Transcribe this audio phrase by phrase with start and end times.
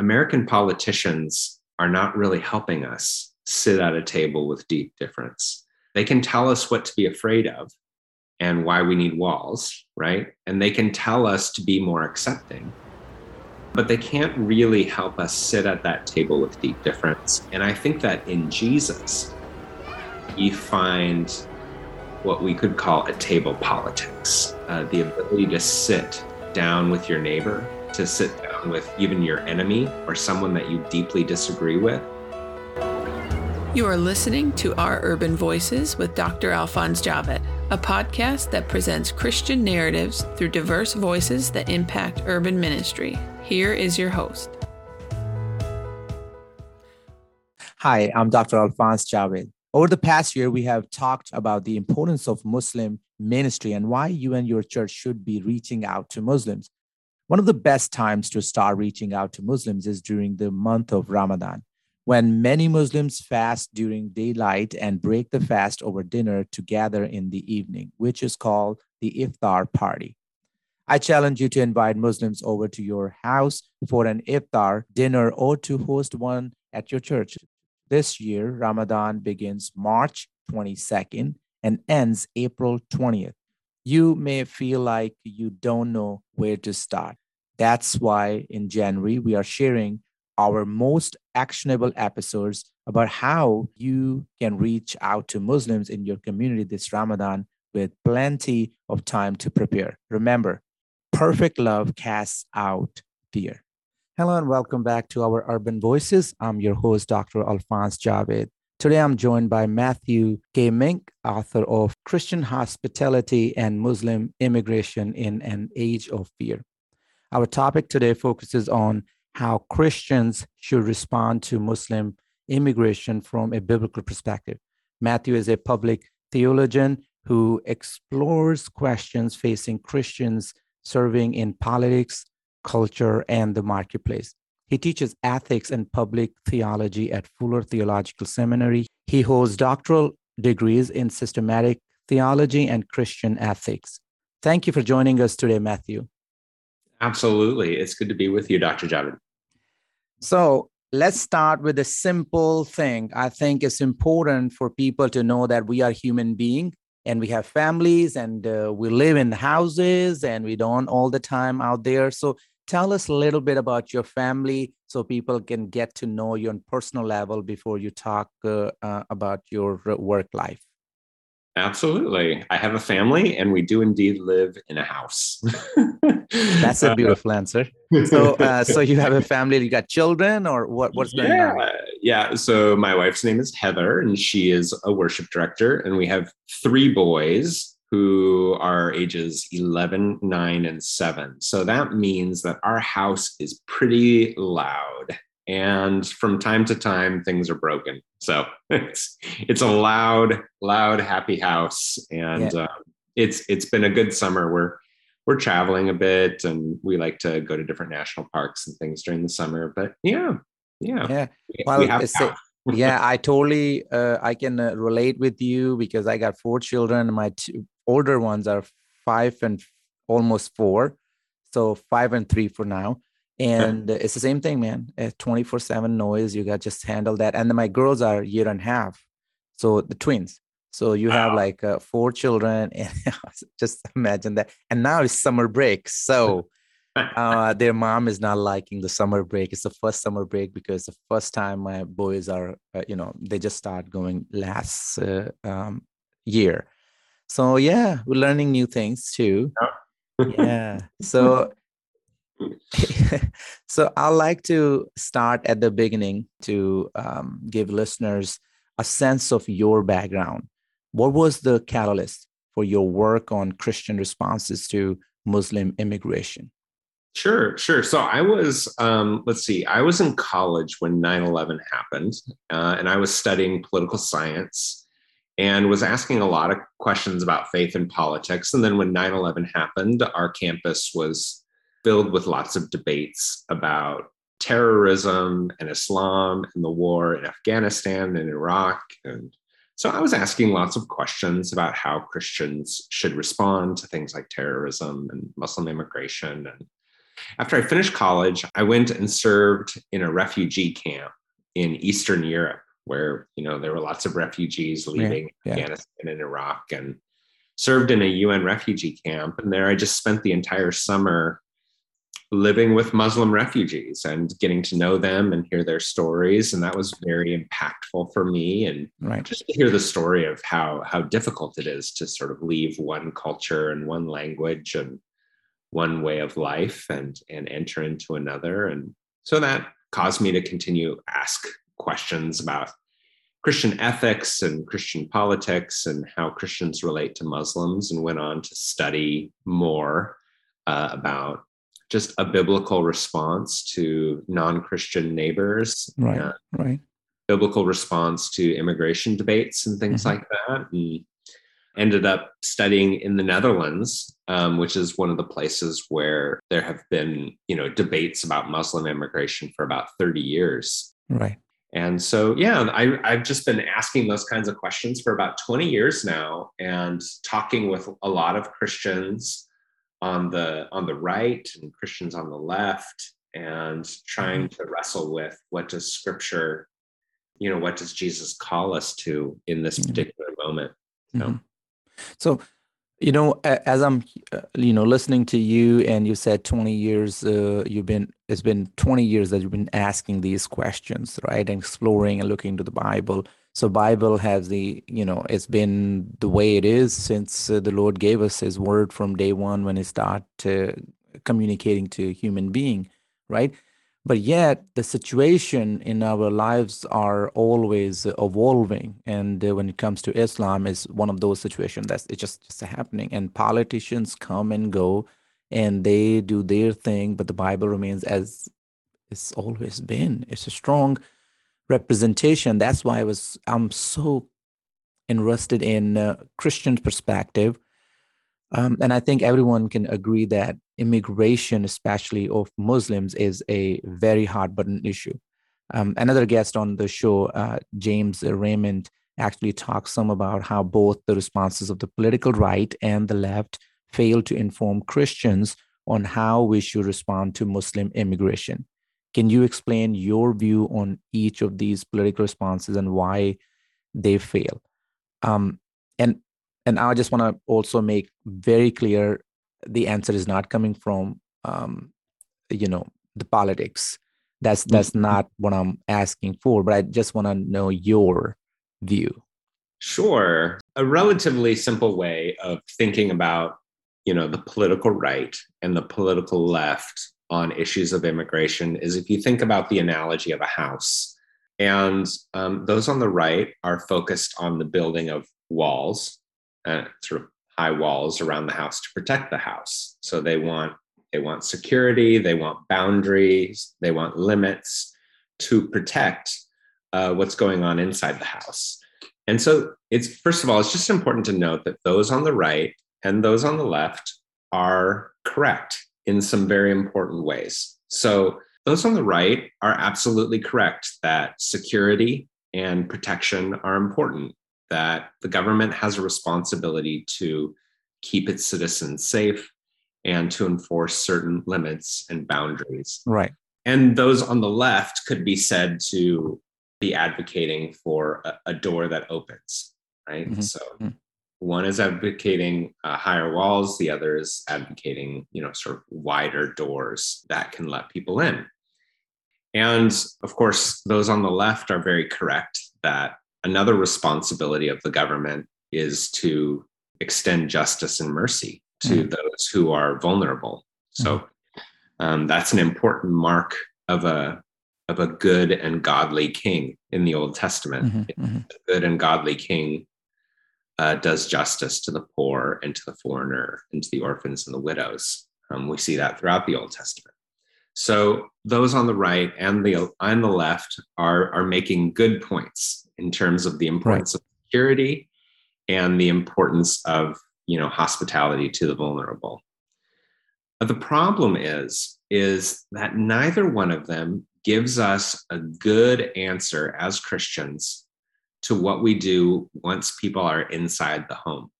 [0.00, 5.66] American politicians are not really helping us sit at a table with deep difference.
[5.94, 7.70] They can tell us what to be afraid of
[8.40, 10.28] and why we need walls, right?
[10.46, 12.72] And they can tell us to be more accepting,
[13.74, 17.46] but they can't really help us sit at that table with deep difference.
[17.52, 19.34] And I think that in Jesus,
[20.34, 21.30] you find
[22.22, 26.24] what we could call a table politics uh, the ability to sit
[26.54, 30.84] down with your neighbor, to sit down with even your enemy or someone that you
[30.90, 32.02] deeply disagree with.
[33.72, 36.50] You are listening to Our Urban Voices with Dr.
[36.50, 37.40] Alphonse Javed,
[37.70, 43.16] a podcast that presents Christian narratives through diverse voices that impact urban ministry.
[43.44, 44.50] Here is your host.
[47.78, 48.58] Hi, I'm Dr.
[48.58, 49.50] Alphonse Javed.
[49.72, 54.08] Over the past year, we have talked about the importance of Muslim ministry and why
[54.08, 56.70] you and your church should be reaching out to Muslims.
[57.30, 60.92] One of the best times to start reaching out to Muslims is during the month
[60.92, 61.62] of Ramadan,
[62.04, 67.30] when many Muslims fast during daylight and break the fast over dinner to gather in
[67.30, 70.16] the evening, which is called the iftar party.
[70.88, 75.56] I challenge you to invite Muslims over to your house for an iftar dinner or
[75.58, 77.38] to host one at your church.
[77.88, 83.34] This year, Ramadan begins March 22nd and ends April 20th.
[83.84, 87.16] You may feel like you don't know where to start.
[87.56, 90.00] That's why in January, we are sharing
[90.36, 96.64] our most actionable episodes about how you can reach out to Muslims in your community
[96.64, 99.98] this Ramadan with plenty of time to prepare.
[100.10, 100.60] Remember,
[101.12, 103.62] perfect love casts out fear.
[104.16, 106.34] Hello and welcome back to our Urban Voices.
[106.40, 107.42] I'm your host, Dr.
[107.48, 108.48] Alphonse Javed.
[108.80, 115.68] Today I'm joined by Matthew Kaemingk, author of Christian Hospitality and Muslim Immigration in an
[115.76, 116.64] Age of Fear.
[117.30, 119.02] Our topic today focuses on
[119.34, 122.16] how Christians should respond to Muslim
[122.48, 124.56] immigration from a biblical perspective.
[124.98, 130.54] Matthew is a public theologian who explores questions facing Christians
[130.84, 132.24] serving in politics,
[132.64, 134.34] culture, and the marketplace.
[134.70, 138.86] He teaches ethics and public theology at Fuller Theological Seminary.
[139.08, 143.98] He holds doctoral degrees in systematic theology and Christian ethics.
[144.42, 146.06] Thank you for joining us today, Matthew.
[147.00, 147.78] Absolutely.
[147.78, 148.86] It's good to be with you, Dr.
[148.86, 149.18] Javed.
[150.20, 153.10] So let's start with a simple thing.
[153.12, 157.28] I think it's important for people to know that we are human beings and we
[157.28, 161.82] have families and uh, we live in houses and we don't all the time out
[161.82, 162.36] there so
[162.70, 166.48] tell us a little bit about your family so people can get to know you
[166.48, 170.62] on personal level before you talk uh, uh, about your work life
[171.56, 172.44] Absolutely.
[172.48, 175.42] I have a family and we do indeed live in a house.
[176.30, 177.66] That's a beautiful answer.
[178.04, 181.60] So uh, so you have a family, you got children or what what's yeah, going
[181.60, 181.70] on?
[182.02, 182.34] Yeah.
[182.34, 186.32] So my wife's name is Heather and she is a worship director and we have
[186.62, 191.40] three boys who are ages 11, 9 and 7.
[191.40, 195.18] So that means that our house is pretty loud.
[195.48, 198.00] And from time to time things are broken.
[198.20, 201.98] So it's it's a loud loud happy house.
[202.10, 202.64] And yeah.
[202.64, 202.74] uh,
[203.16, 204.52] it's it's been a good summer.
[204.52, 204.76] We're
[205.26, 209.02] we're traveling a bit and we like to go to different national parks and things
[209.02, 209.72] during the summer.
[209.74, 210.34] But yeah
[210.80, 211.06] yeah.
[211.08, 211.26] Yeah.
[211.66, 216.38] Well we yeah i totally uh, i can uh, relate with you because i got
[216.38, 217.12] four children.
[217.12, 218.64] My two older ones are
[219.04, 219.60] five and
[220.06, 220.96] almost four.
[221.52, 223.00] So five and three for now.
[223.38, 223.96] And yeah.
[223.96, 224.80] it's the same thing man.
[225.18, 227.34] 24 7 noise you got just handle that.
[227.34, 229.02] And then my girls are year and a half.
[229.56, 230.40] So the twins.
[230.72, 231.16] So you wow.
[231.20, 232.92] have like uh, four children and
[233.58, 234.50] just imagine that.
[234.70, 235.88] And now it's summer break.
[235.88, 236.48] So
[236.96, 239.52] uh, their mom is not liking the summer break.
[239.52, 243.12] It's the first summer break because the first time my boys are uh, you know
[243.20, 245.82] they just start going last uh, um,
[246.24, 246.66] year
[247.30, 249.52] so yeah we're learning new things too
[250.18, 250.80] yeah, yeah.
[251.00, 251.52] so
[253.68, 258.40] so I like to start at the beginning to um, give listeners
[258.78, 260.48] a sense of your background.
[260.92, 266.50] What was the catalyst for your work on Christian responses to Muslim immigration?
[267.14, 267.82] Sure, sure.
[267.82, 272.14] So I was, um, let's see, I was in college when 9 11 happened,
[272.50, 274.79] uh, and I was studying political science
[275.40, 278.52] and was asking a lot of questions about faith and politics.
[278.52, 281.42] And then when 9 11 happened, our campus was
[281.82, 284.08] filled with lots of debates about
[284.38, 288.82] terrorism and Islam and the war in Afghanistan and Iraq.
[289.06, 289.34] And
[289.76, 294.28] so I was asking lots of questions about how Christians should respond to things like
[294.28, 296.48] terrorism and Muslim immigration.
[296.48, 296.66] And
[297.38, 301.12] After I finished college, I went and served in a refugee camp
[301.54, 305.62] in Eastern Europe, where you know there were lots of refugees leaving yeah, yeah.
[305.62, 306.96] Afghanistan and Iraq, and
[307.56, 309.38] served in a UN refugee camp.
[309.38, 311.42] And there, I just spent the entire summer
[312.32, 316.54] living with Muslim refugees and getting to know them and hear their stories.
[316.54, 318.66] And that was very impactful for me.
[318.66, 319.24] And right.
[319.24, 322.78] just to hear the story of how how difficult it is to sort of leave
[322.78, 324.98] one culture and one language and
[325.70, 328.68] one way of life and and enter into another.
[328.68, 328.94] And
[329.24, 331.46] so that caused me to continue ask
[331.86, 332.70] questions about
[333.42, 338.54] Christian ethics and Christian politics and how Christians relate to Muslims, and went on to
[338.54, 340.16] study more
[340.66, 341.42] uh, about
[341.88, 346.32] just a biblical response to non-Christian neighbors, right?
[346.52, 346.80] Right.
[347.26, 350.18] Biblical response to immigration debates and things mm-hmm.
[350.18, 351.04] like that, and
[351.78, 356.62] ended up studying in the Netherlands, um, which is one of the places where there
[356.62, 360.94] have been, you know, debates about Muslim immigration for about thirty years.
[361.08, 361.38] Right.
[361.72, 365.68] And so, yeah, I, I've just been asking those kinds of questions for about 20
[365.68, 369.46] years now and talking with a lot of Christians
[370.02, 374.62] on the on the right and Christians on the left and trying mm-hmm.
[374.62, 376.68] to wrestle with what does scripture
[377.38, 379.90] you know what does Jesus call us to in this mm-hmm.
[379.90, 380.72] particular moment
[381.12, 381.36] so, mm-hmm.
[382.18, 382.40] so
[382.98, 384.02] you know as i'm
[384.32, 388.42] uh, you know listening to you and you said 20 years uh, you've been it's
[388.42, 392.62] been 20 years that you've been asking these questions right and exploring and looking to
[392.64, 393.26] the bible.
[393.54, 397.72] So bible has the you know it's been the way it is since uh, the
[397.72, 402.50] lord gave us his word from day one when he started uh, communicating to human
[402.52, 402.88] being
[403.28, 403.54] right?
[404.04, 410.00] But yet the situation in our lives are always evolving and uh, when it comes
[410.02, 414.52] to islam is one of those situations that's it's just just happening and politicians come
[414.52, 415.06] and go
[415.50, 418.48] and they do their thing but the bible remains as
[419.10, 420.96] it's always been it's a strong
[421.70, 422.58] representation.
[422.58, 424.26] That's why I was I'm so
[425.08, 427.58] interested in uh, Christian perspective,
[428.52, 434.24] um, and I think everyone can agree that immigration, especially of Muslims, is a very
[434.26, 435.16] hard button issue.
[435.72, 440.98] Um, another guest on the show, uh, James Raymond, actually talks some about how both
[441.06, 443.58] the responses of the political right and the left
[443.92, 445.56] fail to inform Christians
[445.86, 448.66] on how we should respond to Muslim immigration.
[449.14, 453.36] Can you explain your view on each of these political responses and why
[453.94, 454.62] they fail?
[455.22, 455.58] Um,
[455.98, 456.20] and
[456.66, 459.20] and I just want to also make very clear
[459.66, 461.92] the answer is not coming from um,
[462.50, 463.98] you know the politics.
[464.40, 465.02] That's that's mm-hmm.
[465.02, 468.36] not what I'm asking for, but I just want to know your
[468.82, 469.22] view.
[469.80, 470.60] Sure.
[470.76, 473.56] A relatively simple way of thinking about,
[474.04, 479.08] you know, the political right and the political left on issues of immigration is if
[479.08, 481.16] you think about the analogy of a house,
[481.58, 486.18] and um, those on the right are focused on the building of walls,
[486.64, 489.96] uh, sort of high walls around the house to protect the house.
[490.00, 490.72] So they want
[491.12, 494.94] they want security, they want boundaries, they want limits
[495.40, 496.30] to protect
[496.92, 498.78] uh, what's going on inside the house.
[499.26, 502.32] And so it's first of all, it's just important to note that those on the
[502.32, 504.14] right and those on the left
[504.52, 507.76] are correct in some very important ways.
[507.88, 514.34] So, those on the right are absolutely correct that security and protection are important,
[514.68, 517.54] that the government has a responsibility to
[518.02, 519.50] keep its citizens safe
[520.04, 523.00] and to enforce certain limits and boundaries.
[523.06, 523.32] Right.
[523.64, 526.40] And those on the left could be said to
[526.80, 529.72] be advocating for a, a door that opens,
[530.06, 530.30] right?
[530.30, 530.42] Mm-hmm.
[530.42, 530.88] So, mm-hmm
[531.40, 536.52] one is advocating uh, higher walls the other is advocating you know sort of wider
[536.52, 538.46] doors that can let people in
[539.54, 544.90] and of course those on the left are very correct that another responsibility of the
[544.90, 546.64] government is to
[547.00, 549.10] extend justice and mercy to mm.
[549.10, 551.62] those who are vulnerable so mm.
[552.00, 553.56] um, that's an important mark
[553.88, 554.40] of a
[554.90, 558.36] of a good and godly king in the old testament mm-hmm, mm-hmm.
[558.38, 559.86] a good and godly king
[560.80, 564.54] uh, does justice to the poor and to the foreigner and to the orphans and
[564.54, 565.26] the widows.
[565.50, 567.14] Um, we see that throughout the Old Testament.
[567.74, 572.88] So those on the right and the on the left are are making good points
[572.96, 574.22] in terms of the importance right.
[574.22, 575.10] of security
[575.68, 579.42] and the importance of you know hospitality to the vulnerable.
[580.60, 586.74] But the problem is is that neither one of them gives us a good answer
[586.78, 587.86] as Christians
[588.42, 591.50] to what we do once people are inside the home.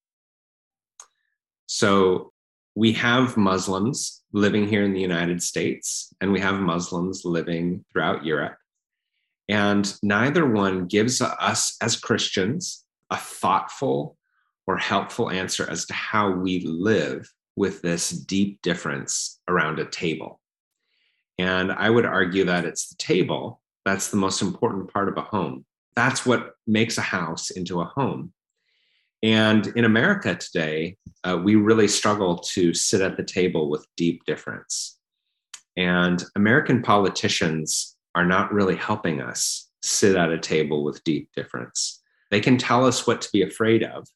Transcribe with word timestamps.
So 1.67 2.33
we 2.75 2.93
have 2.95 3.37
Muslims 3.37 4.23
living 4.33 4.67
here 4.67 4.85
in 4.85 4.93
the 4.93 5.01
United 5.01 5.43
States, 5.43 6.13
and 6.21 6.33
we 6.33 6.41
have 6.41 6.61
Muslims 6.61 7.25
living 7.25 7.85
throughout 7.93 8.25
Europe. 8.25 8.57
And 9.49 9.93
neither 10.03 10.47
one 10.47 10.87
gives 10.87 11.21
us 11.21 11.77
as 11.81 11.97
Christians 11.97 12.85
a 13.11 13.17
thoughtful 13.17 14.17
or 14.67 14.79
helpful 14.79 15.31
answer 15.31 15.69
as 15.69 15.85
to 15.87 15.95
how 15.95 16.31
we 16.31 16.61
live 16.61 17.29
with 17.57 17.83
this 17.83 18.11
deep 18.11 18.63
difference 18.63 19.41
around 19.49 19.81
a 19.81 19.85
table. 19.85 20.41
And 21.39 21.73
I 21.73 21.91
would 21.91 22.07
argue 22.07 22.45
that 22.45 22.65
it's 22.65 22.91
the 22.91 22.97
table 22.97 23.61
that's 23.85 24.09
the 24.09 24.17
most 24.17 24.43
important 24.43 24.93
part 24.93 25.09
of 25.09 25.17
a 25.17 25.23
home. 25.23 25.65
That's 25.97 26.25
what 26.25 26.55
makes 26.67 26.99
a 26.99 27.03
house 27.03 27.51
into 27.51 27.81
a 27.81 27.85
home. 27.85 28.33
And 29.23 29.67
in 29.77 29.85
America 29.85 30.35
today, 30.35 30.97
uh, 31.25 31.39
we 31.43 31.55
really 31.55 31.89
struggle 31.89 32.39
to 32.39 32.73
sit 32.73 33.01
at 33.01 33.17
the 33.17 33.23
table 33.23 33.69
with 33.69 33.87
deep 33.97 34.25
difference. 34.25 34.99
And 35.77 36.25
American 36.37 36.83
politicians 36.83 37.97
are 38.15 38.25
not 38.25 38.53
really 38.53 38.77
helping 38.77 39.21
us 39.21 39.69
sit 39.83 40.17
at 40.17 40.31
a 40.31 40.39
table 40.39 40.85
with 40.85 41.05
deep 41.05 41.29
difference. 41.35 42.03
They 42.31 42.41
can 42.41 42.59
tell 42.59 42.87
us 42.87 43.07
what 43.07 43.21
to 43.23 43.29
be 43.33 43.43
afraid 43.43 43.83
of 43.83 44.07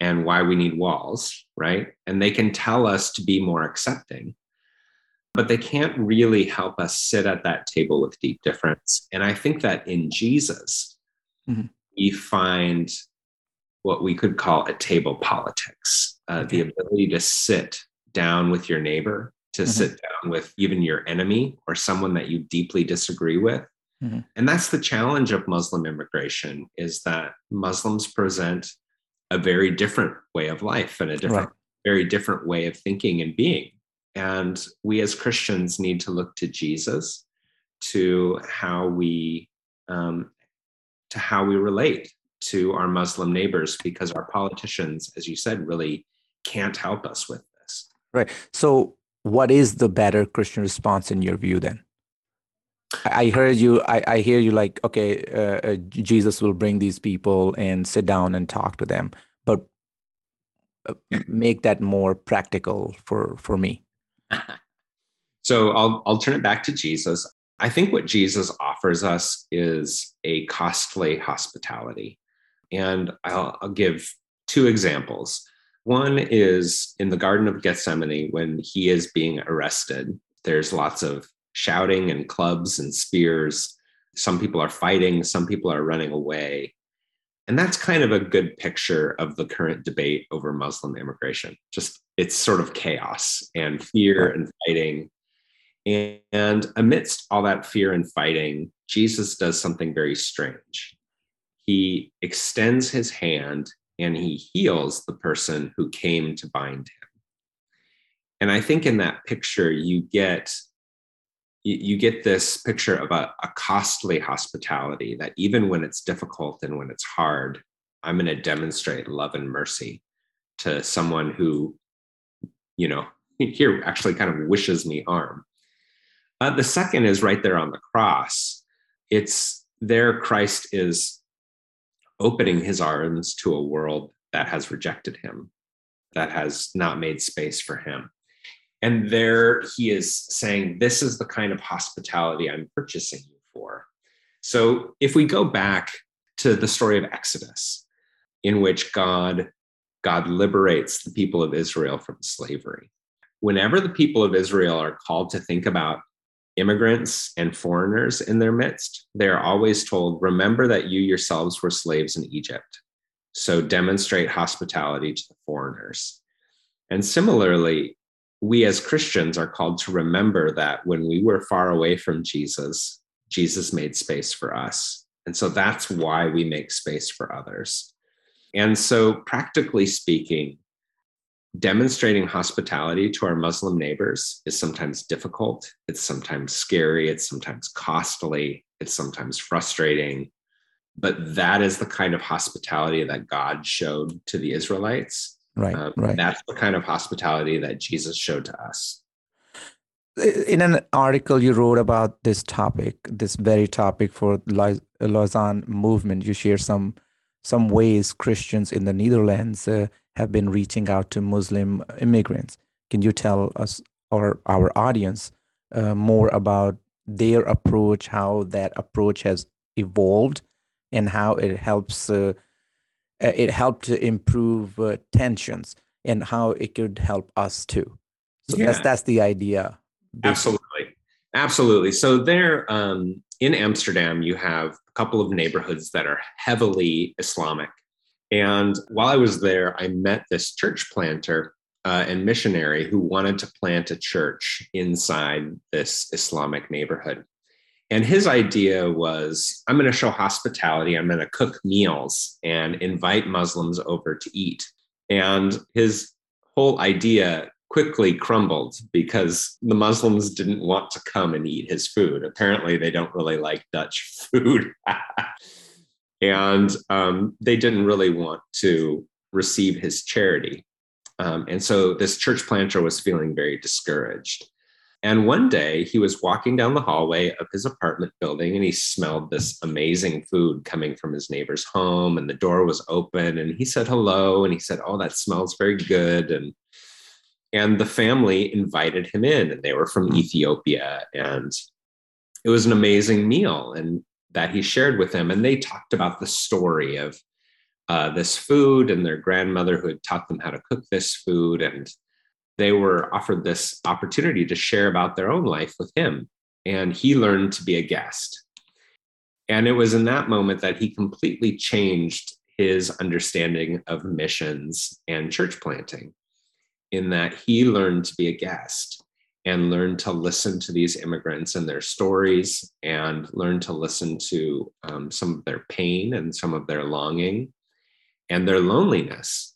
and 0.00 0.24
why 0.24 0.42
we 0.42 0.56
need 0.56 0.76
walls, 0.76 1.46
right? 1.56 1.88
And 2.06 2.20
they 2.20 2.30
can 2.30 2.52
tell 2.52 2.86
us 2.86 3.12
to 3.12 3.22
be 3.22 3.40
more 3.40 3.62
accepting, 3.62 4.34
but 5.32 5.48
they 5.48 5.56
can't 5.56 5.96
really 5.96 6.44
help 6.44 6.78
us 6.78 6.98
sit 6.98 7.26
at 7.26 7.44
that 7.44 7.66
table 7.66 8.00
with 8.00 8.18
deep 8.20 8.40
difference. 8.42 9.06
And 9.12 9.22
I 9.22 9.32
think 9.32 9.62
that 9.62 9.86
in 9.88 10.10
Jesus, 10.10 10.93
mm-hmm. 11.48 11.66
we 11.96 12.10
find 12.10 12.90
what 13.82 14.02
we 14.02 14.14
could 14.14 14.36
call 14.36 14.64
a 14.66 14.74
table 14.74 15.16
politics 15.16 16.20
uh, 16.28 16.38
okay. 16.38 16.62
the 16.62 16.70
ability 16.70 17.08
to 17.08 17.20
sit 17.20 17.80
down 18.12 18.50
with 18.50 18.68
your 18.68 18.80
neighbor, 18.80 19.32
to 19.52 19.62
mm-hmm. 19.62 19.70
sit 19.70 20.00
down 20.00 20.30
with 20.30 20.54
even 20.56 20.82
your 20.82 21.06
enemy 21.06 21.56
or 21.68 21.74
someone 21.74 22.14
that 22.14 22.28
you 22.28 22.40
deeply 22.40 22.82
disagree 22.82 23.36
with. 23.36 23.62
Mm-hmm. 24.02 24.20
And 24.36 24.48
that's 24.48 24.70
the 24.70 24.80
challenge 24.80 25.32
of 25.32 25.46
Muslim 25.46 25.86
immigration 25.86 26.66
is 26.76 27.02
that 27.02 27.32
Muslims 27.50 28.06
present 28.06 28.68
a 29.30 29.38
very 29.38 29.70
different 29.70 30.14
way 30.34 30.48
of 30.48 30.62
life 30.62 31.00
and 31.00 31.10
a 31.10 31.16
different, 31.16 31.48
right. 31.48 31.56
very 31.84 32.04
different 32.04 32.46
way 32.46 32.66
of 32.66 32.76
thinking 32.76 33.20
and 33.20 33.36
being. 33.36 33.70
And 34.14 34.64
we 34.82 35.00
as 35.00 35.14
Christians 35.14 35.78
need 35.78 36.00
to 36.00 36.10
look 36.10 36.36
to 36.36 36.46
Jesus 36.46 37.26
to 37.80 38.40
how 38.48 38.86
we 38.86 39.48
um, 39.88 40.30
to 41.14 41.20
how 41.20 41.44
we 41.44 41.54
relate 41.54 42.12
to 42.40 42.72
our 42.72 42.88
Muslim 42.88 43.32
neighbors 43.32 43.78
because 43.82 44.10
our 44.12 44.24
politicians, 44.24 45.12
as 45.16 45.26
you 45.28 45.36
said, 45.36 45.66
really 45.66 46.04
can't 46.44 46.76
help 46.76 47.06
us 47.06 47.28
with 47.28 47.42
this. 47.60 47.88
Right. 48.12 48.28
So, 48.52 48.96
what 49.22 49.50
is 49.50 49.76
the 49.76 49.88
better 49.88 50.26
Christian 50.26 50.62
response 50.62 51.10
in 51.10 51.22
your 51.22 51.36
view 51.36 51.60
then? 51.60 51.84
I 53.04 53.30
heard 53.30 53.56
you. 53.56 53.80
I, 53.82 54.02
I 54.06 54.18
hear 54.18 54.40
you 54.40 54.50
like, 54.50 54.80
okay, 54.84 55.24
uh, 55.24 55.70
uh, 55.70 55.76
Jesus 55.76 56.42
will 56.42 56.52
bring 56.52 56.80
these 56.80 56.98
people 56.98 57.54
and 57.56 57.86
sit 57.86 58.06
down 58.06 58.34
and 58.34 58.48
talk 58.48 58.76
to 58.78 58.86
them, 58.86 59.12
but 59.46 59.64
uh, 60.88 60.94
make 61.28 61.62
that 61.62 61.80
more 61.80 62.14
practical 62.14 62.94
for 63.06 63.36
for 63.38 63.56
me. 63.56 63.84
so 65.42 65.70
I'll 65.70 66.02
I'll 66.06 66.18
turn 66.18 66.34
it 66.34 66.42
back 66.42 66.64
to 66.64 66.72
Jesus. 66.72 67.24
I 67.58 67.68
think 67.68 67.92
what 67.92 68.06
Jesus 68.06 68.50
offers 68.60 69.04
us 69.04 69.46
is 69.50 70.14
a 70.24 70.46
costly 70.46 71.18
hospitality. 71.18 72.18
And 72.72 73.12
I'll, 73.22 73.56
I'll 73.62 73.68
give 73.68 74.12
two 74.46 74.66
examples. 74.66 75.46
One 75.84 76.18
is 76.18 76.94
in 76.98 77.10
the 77.10 77.16
Garden 77.16 77.46
of 77.46 77.62
Gethsemane 77.62 78.30
when 78.30 78.60
he 78.62 78.88
is 78.88 79.12
being 79.12 79.40
arrested. 79.40 80.18
There's 80.42 80.72
lots 80.72 81.02
of 81.02 81.26
shouting 81.52 82.10
and 82.10 82.28
clubs 82.28 82.78
and 82.78 82.92
spears. 82.92 83.76
Some 84.16 84.40
people 84.40 84.60
are 84.60 84.70
fighting, 84.70 85.22
some 85.22 85.46
people 85.46 85.72
are 85.72 85.82
running 85.82 86.10
away. 86.10 86.74
And 87.46 87.58
that's 87.58 87.76
kind 87.76 88.02
of 88.02 88.10
a 88.10 88.20
good 88.20 88.56
picture 88.56 89.10
of 89.18 89.36
the 89.36 89.44
current 89.44 89.84
debate 89.84 90.26
over 90.30 90.52
Muslim 90.52 90.96
immigration. 90.96 91.56
Just 91.72 92.00
it's 92.16 92.34
sort 92.34 92.60
of 92.60 92.72
chaos 92.72 93.42
and 93.54 93.82
fear 93.84 94.30
and 94.30 94.50
fighting. 94.66 95.10
And 95.86 96.66
amidst 96.76 97.26
all 97.30 97.42
that 97.42 97.66
fear 97.66 97.92
and 97.92 98.10
fighting, 98.12 98.72
Jesus 98.88 99.36
does 99.36 99.60
something 99.60 99.94
very 99.94 100.14
strange 100.14 100.96
he 101.66 102.12
extends 102.22 102.90
his 102.90 103.10
hand 103.10 103.70
and 103.98 104.16
he 104.16 104.36
heals 104.36 105.04
the 105.04 105.14
person 105.14 105.72
who 105.76 105.88
came 105.90 106.34
to 106.36 106.48
bind 106.48 106.88
him. 106.88 107.08
And 108.40 108.52
I 108.52 108.60
think 108.60 108.84
in 108.86 108.98
that 108.98 109.24
picture, 109.26 109.70
you 109.70 110.02
get 110.02 110.52
you 111.66 111.96
get 111.96 112.24
this 112.24 112.58
picture 112.58 112.94
of 112.94 113.10
a, 113.10 113.32
a 113.42 113.48
costly 113.56 114.18
hospitality 114.18 115.16
that 115.18 115.32
even 115.38 115.70
when 115.70 115.82
it's 115.82 116.02
difficult 116.02 116.62
and 116.62 116.76
when 116.76 116.90
it's 116.90 117.04
hard, 117.04 117.62
I'm 118.02 118.18
going 118.18 118.26
to 118.26 118.34
demonstrate 118.34 119.08
love 119.08 119.34
and 119.34 119.48
mercy 119.48 120.02
to 120.58 120.82
someone 120.82 121.32
who, 121.32 121.74
you 122.76 122.88
know, 122.88 123.06
here 123.38 123.82
actually 123.86 124.12
kind 124.12 124.28
of 124.28 124.46
wishes 124.46 124.84
me 124.84 125.04
harm. 125.08 125.46
Uh, 126.44 126.50
the 126.50 126.62
second 126.62 127.06
is 127.06 127.22
right 127.22 127.42
there 127.42 127.56
on 127.56 127.70
the 127.70 127.78
cross. 127.78 128.62
It's 129.08 129.64
there 129.80 130.20
Christ 130.20 130.68
is 130.72 131.22
opening 132.20 132.62
his 132.62 132.82
arms 132.82 133.34
to 133.36 133.54
a 133.54 133.62
world 133.62 134.12
that 134.34 134.48
has 134.48 134.70
rejected 134.70 135.16
him, 135.22 135.50
that 136.12 136.30
has 136.32 136.68
not 136.74 136.98
made 136.98 137.22
space 137.22 137.62
for 137.62 137.78
him. 137.78 138.10
And 138.82 139.08
there 139.08 139.62
he 139.74 139.88
is 139.88 140.14
saying, 140.14 140.80
This 140.80 141.02
is 141.02 141.16
the 141.16 141.24
kind 141.24 141.50
of 141.50 141.60
hospitality 141.60 142.50
I'm 142.50 142.70
purchasing 142.74 143.20
you 143.20 143.38
for. 143.54 143.86
So 144.42 144.96
if 145.00 145.14
we 145.14 145.24
go 145.24 145.44
back 145.44 145.92
to 146.38 146.56
the 146.56 146.68
story 146.68 146.98
of 146.98 147.04
Exodus, 147.04 147.86
in 148.42 148.60
which 148.60 148.92
God, 148.92 149.48
God 150.02 150.28
liberates 150.28 151.04
the 151.04 151.10
people 151.10 151.42
of 151.42 151.54
Israel 151.54 151.96
from 151.96 152.18
slavery. 152.20 152.90
Whenever 153.40 153.80
the 153.80 153.88
people 153.88 154.22
of 154.22 154.34
Israel 154.34 154.76
are 154.76 154.98
called 155.06 155.30
to 155.30 155.40
think 155.40 155.64
about 155.64 156.00
immigrants 156.56 157.32
and 157.36 157.56
foreigners 157.56 158.20
in 158.20 158.38
their 158.38 158.52
midst, 158.52 159.06
they 159.14 159.28
are 159.28 159.40
always 159.40 159.88
told, 159.88 160.22
Remember 160.22 160.68
that 160.68 160.88
you 160.88 161.00
yourselves 161.00 161.62
were 161.62 161.70
slaves 161.70 162.16
in 162.16 162.24
Egypt. 162.32 162.80
So 163.32 163.60
demonstrate 163.60 164.28
hospitality 164.28 165.12
to 165.12 165.22
the 165.28 165.34
foreigners. 165.44 166.20
And 166.90 167.04
similarly, 167.04 167.96
we 168.40 168.64
as 168.64 168.80
Christians 168.80 169.38
are 169.38 169.48
called 169.48 169.78
to 169.78 169.92
remember 169.92 170.52
that 170.52 170.86
when 170.86 171.08
we 171.08 171.22
were 171.22 171.40
far 171.40 171.70
away 171.70 171.96
from 171.96 172.22
Jesus, 172.22 173.00
Jesus 173.28 173.72
made 173.72 173.96
space 173.96 174.32
for 174.32 174.54
us. 174.54 175.06
And 175.26 175.36
so 175.36 175.48
that's 175.48 175.90
why 175.90 176.26
we 176.26 176.44
make 176.44 176.70
space 176.70 177.10
for 177.10 177.34
others. 177.34 177.92
And 178.54 178.78
so, 178.78 179.14
practically 179.26 179.86
speaking, 179.86 180.58
demonstrating 181.58 182.26
hospitality 182.26 183.10
to 183.10 183.26
our 183.26 183.36
Muslim 183.36 183.78
neighbors 183.78 184.42
is 184.44 184.58
sometimes 184.58 185.04
difficult. 185.04 185.70
It's 185.88 186.00
sometimes 186.00 186.52
scary. 186.52 187.08
It's 187.08 187.28
sometimes 187.28 187.68
costly. 187.68 188.64
It's 188.80 188.94
sometimes 188.94 189.38
frustrating. 189.38 190.30
But 190.96 191.34
that 191.34 191.62
is 191.62 191.78
the 191.78 191.86
kind 191.86 192.14
of 192.14 192.20
hospitality 192.20 193.04
that 193.04 193.26
God 193.26 193.66
showed 193.66 194.24
to 194.26 194.38
the 194.38 194.52
Israelites. 194.52 195.36
Right. 195.56 195.74
Um, 195.74 195.92
right. 195.96 196.16
That's 196.16 196.42
the 196.48 196.54
kind 196.54 196.74
of 196.74 196.84
hospitality 196.84 197.58
that 197.58 197.80
Jesus 197.80 198.16
showed 198.16 198.44
to 198.46 198.60
us. 198.60 199.00
In 200.46 200.62
an 200.62 200.80
article 200.92 201.42
you 201.42 201.52
wrote 201.52 201.78
about 201.78 202.22
this 202.22 202.42
topic, 202.44 202.96
this 203.10 203.34
very 203.34 203.66
topic 203.66 204.12
for 204.12 204.40
Lausanne 204.46 205.64
movement, 205.66 206.24
you 206.24 206.32
share 206.32 206.58
some 206.58 206.94
some 207.42 207.68
ways 207.68 208.12
Christians 208.12 208.72
in 208.72 208.84
the 208.86 208.92
Netherlands 208.92 209.68
uh, 209.68 209.88
have 210.16 210.30
been 210.30 210.50
reaching 210.50 210.88
out 210.88 211.10
to 211.10 211.20
Muslim 211.20 211.84
immigrants. 212.00 212.56
Can 212.90 213.02
you 213.02 213.12
tell 213.12 213.52
us 213.56 213.80
or 214.10 214.40
our 214.46 214.70
audience 214.78 215.32
uh, 215.74 215.94
more 215.94 216.28
about 216.28 216.76
their 217.06 217.40
approach, 217.42 218.08
how 218.08 218.44
that 218.44 218.72
approach 218.76 219.22
has 219.22 219.46
evolved, 219.76 220.42
and 220.92 221.08
how 221.08 221.34
it 221.34 221.58
helps 221.58 222.08
uh, 222.08 222.32
uh 223.22 223.32
it 223.34 223.50
helped 223.50 223.86
to 223.86 224.04
improve 224.04 224.78
uh, 224.78 224.96
tensions, 225.12 225.74
and 226.04 226.22
how 226.24 226.52
it 226.52 226.74
could 226.74 226.98
help 226.98 227.32
us 227.36 227.66
too. 227.66 227.98
So 228.48 228.56
yeah. 228.56 228.66
that's 228.66 228.80
that's 228.80 229.02
the 229.02 229.20
idea. 229.20 229.78
Basically. 230.12 230.30
Absolutely, 230.30 230.96
absolutely. 231.34 231.92
So 231.92 232.18
there, 232.18 232.70
um, 232.70 233.22
in 233.40 233.54
Amsterdam, 233.54 234.22
you 234.22 234.36
have 234.36 234.70
a 234.70 234.92
couple 234.94 235.20
of 235.20 235.32
neighborhoods 235.32 235.90
that 235.90 236.06
are 236.06 236.20
heavily 236.36 237.14
Islamic 237.18 237.70
and 238.34 238.76
while 238.88 239.06
I 239.06 239.16
was 239.16 239.40
there, 239.40 239.80
I 239.80 239.86
met 239.86 240.24
this 240.28 240.56
church 240.56 240.90
planter 240.90 241.54
uh, 241.84 242.04
and 242.08 242.26
missionary 242.26 242.90
who 242.90 242.98
wanted 242.98 243.38
to 243.38 243.52
plant 243.60 243.92
a 243.92 243.96
church 243.96 244.68
inside 244.74 245.52
this 245.70 246.08
Islamic 246.12 246.68
neighborhood. 246.68 247.22
And 247.90 248.04
his 248.04 248.26
idea 248.26 248.90
was 248.90 249.62
I'm 249.68 249.76
going 249.76 249.86
to 249.86 249.96
show 249.96 250.10
hospitality, 250.10 250.96
I'm 250.96 251.06
going 251.06 251.20
to 251.20 251.30
cook 251.30 251.60
meals 251.62 252.36
and 252.42 252.74
invite 252.76 253.28
Muslims 253.28 253.78
over 253.86 254.16
to 254.16 254.30
eat. 254.36 254.66
And 255.08 255.56
his 255.74 256.10
whole 256.56 256.80
idea 256.80 257.52
quickly 257.70 258.14
crumbled 258.14 258.74
because 258.92 259.56
the 259.62 259.76
Muslims 259.76 260.34
didn't 260.34 260.60
want 260.60 260.90
to 260.90 261.00
come 261.06 261.34
and 261.34 261.46
eat 261.46 261.70
his 261.70 261.86
food. 261.86 262.24
Apparently, 262.24 262.78
they 262.78 262.90
don't 262.90 263.14
really 263.14 263.36
like 263.36 263.64
Dutch 263.72 264.26
food. 264.32 264.72
And 266.30 266.76
um, 266.90 267.36
they 267.40 267.56
didn't 267.56 267.84
really 267.84 268.10
want 268.10 268.40
to 268.60 269.06
receive 269.32 269.76
his 269.76 270.04
charity. 270.04 270.64
Um, 271.18 271.44
and 271.48 271.62
so 271.62 271.94
this 271.94 272.18
church 272.18 272.46
planter 272.46 272.82
was 272.82 273.00
feeling 273.00 273.34
very 273.34 273.58
discouraged. 273.58 274.46
And 275.02 275.26
one 275.26 275.50
day 275.50 275.84
he 275.84 275.98
was 275.98 276.22
walking 276.22 276.56
down 276.56 276.72
the 276.72 276.80
hallway 276.80 277.28
of 277.36 277.46
his 277.52 277.66
apartment 277.66 278.12
building 278.22 278.54
and 278.54 278.64
he 278.64 278.72
smelled 278.72 279.30
this 279.30 279.58
amazing 279.62 280.22
food 280.22 280.64
coming 280.64 280.96
from 280.96 281.12
his 281.12 281.28
neighbor's 281.28 281.64
home. 281.64 282.16
And 282.16 282.28
the 282.28 282.34
door 282.34 282.64
was 282.64 282.82
open 282.88 283.36
and 283.36 283.54
he 283.54 283.66
said 283.66 283.86
hello. 283.86 284.44
And 284.44 284.52
he 284.52 284.58
said, 284.58 284.80
Oh, 284.84 284.96
that 284.96 285.12
smells 285.12 285.56
very 285.58 285.76
good. 285.76 286.30
And 286.30 286.54
and 287.52 287.78
the 287.78 287.86
family 287.86 288.52
invited 288.52 289.06
him 289.12 289.24
in 289.24 289.50
and 289.50 289.62
they 289.62 289.74
were 289.74 289.86
from 289.86 290.12
Ethiopia. 290.14 291.04
And 291.12 291.52
it 292.42 292.48
was 292.48 292.64
an 292.64 292.72
amazing 292.72 293.28
meal 293.28 293.74
and 293.74 294.02
that 294.34 294.50
he 294.50 294.62
shared 294.62 294.98
with 294.98 295.12
them. 295.12 295.30
And 295.30 295.44
they 295.44 295.56
talked 295.56 295.94
about 295.94 296.20
the 296.20 296.26
story 296.26 296.96
of 296.96 297.18
uh, 297.88 298.10
this 298.10 298.36
food 298.36 298.90
and 298.90 299.04
their 299.04 299.16
grandmother 299.16 299.78
who 299.78 299.88
had 299.88 300.02
taught 300.02 300.28
them 300.28 300.40
how 300.40 300.50
to 300.50 300.62
cook 300.70 300.84
this 300.90 301.14
food 301.14 301.62
and 301.62 301.88
they 302.56 302.72
were 302.72 303.12
offered 303.14 303.42
this 303.42 303.80
opportunity 303.84 304.46
to 304.46 304.54
share 304.54 304.86
about 304.86 305.16
their 305.16 305.30
own 305.30 305.44
life 305.44 305.74
with 305.78 305.90
him. 305.96 306.28
And 306.64 306.94
he 306.94 307.14
learned 307.14 307.52
to 307.54 307.64
be 307.64 307.76
a 307.76 307.82
guest. 307.82 308.44
And 309.48 309.66
it 309.66 309.72
was 309.72 309.92
in 309.92 310.04
that 310.04 310.28
moment 310.28 310.60
that 310.60 310.78
he 310.78 310.90
completely 310.90 311.56
changed 311.56 312.36
his 312.56 312.90
understanding 312.92 313.82
of 313.86 314.04
missions 314.04 315.00
and 315.08 315.32
church 315.32 315.60
planting, 315.60 316.14
in 316.92 317.10
that 317.10 317.34
he 317.34 317.64
learned 317.64 318.04
to 318.06 318.14
be 318.14 318.28
a 318.28 318.36
guest 318.36 319.03
and 319.44 319.70
learn 319.70 319.96
to 319.98 320.10
listen 320.10 320.58
to 320.58 320.72
these 320.72 320.96
immigrants 320.96 321.54
and 321.54 321.68
their 321.68 321.80
stories 321.80 322.72
and 322.82 323.28
learn 323.34 323.60
to 323.60 323.72
listen 323.72 324.16
to 324.18 324.72
um, 324.84 325.10
some 325.10 325.34
of 325.34 325.44
their 325.44 325.64
pain 325.68 326.14
and 326.14 326.34
some 326.34 326.54
of 326.54 326.66
their 326.66 326.84
longing 326.84 327.52
and 328.30 328.48
their 328.48 328.60
loneliness. 328.60 329.54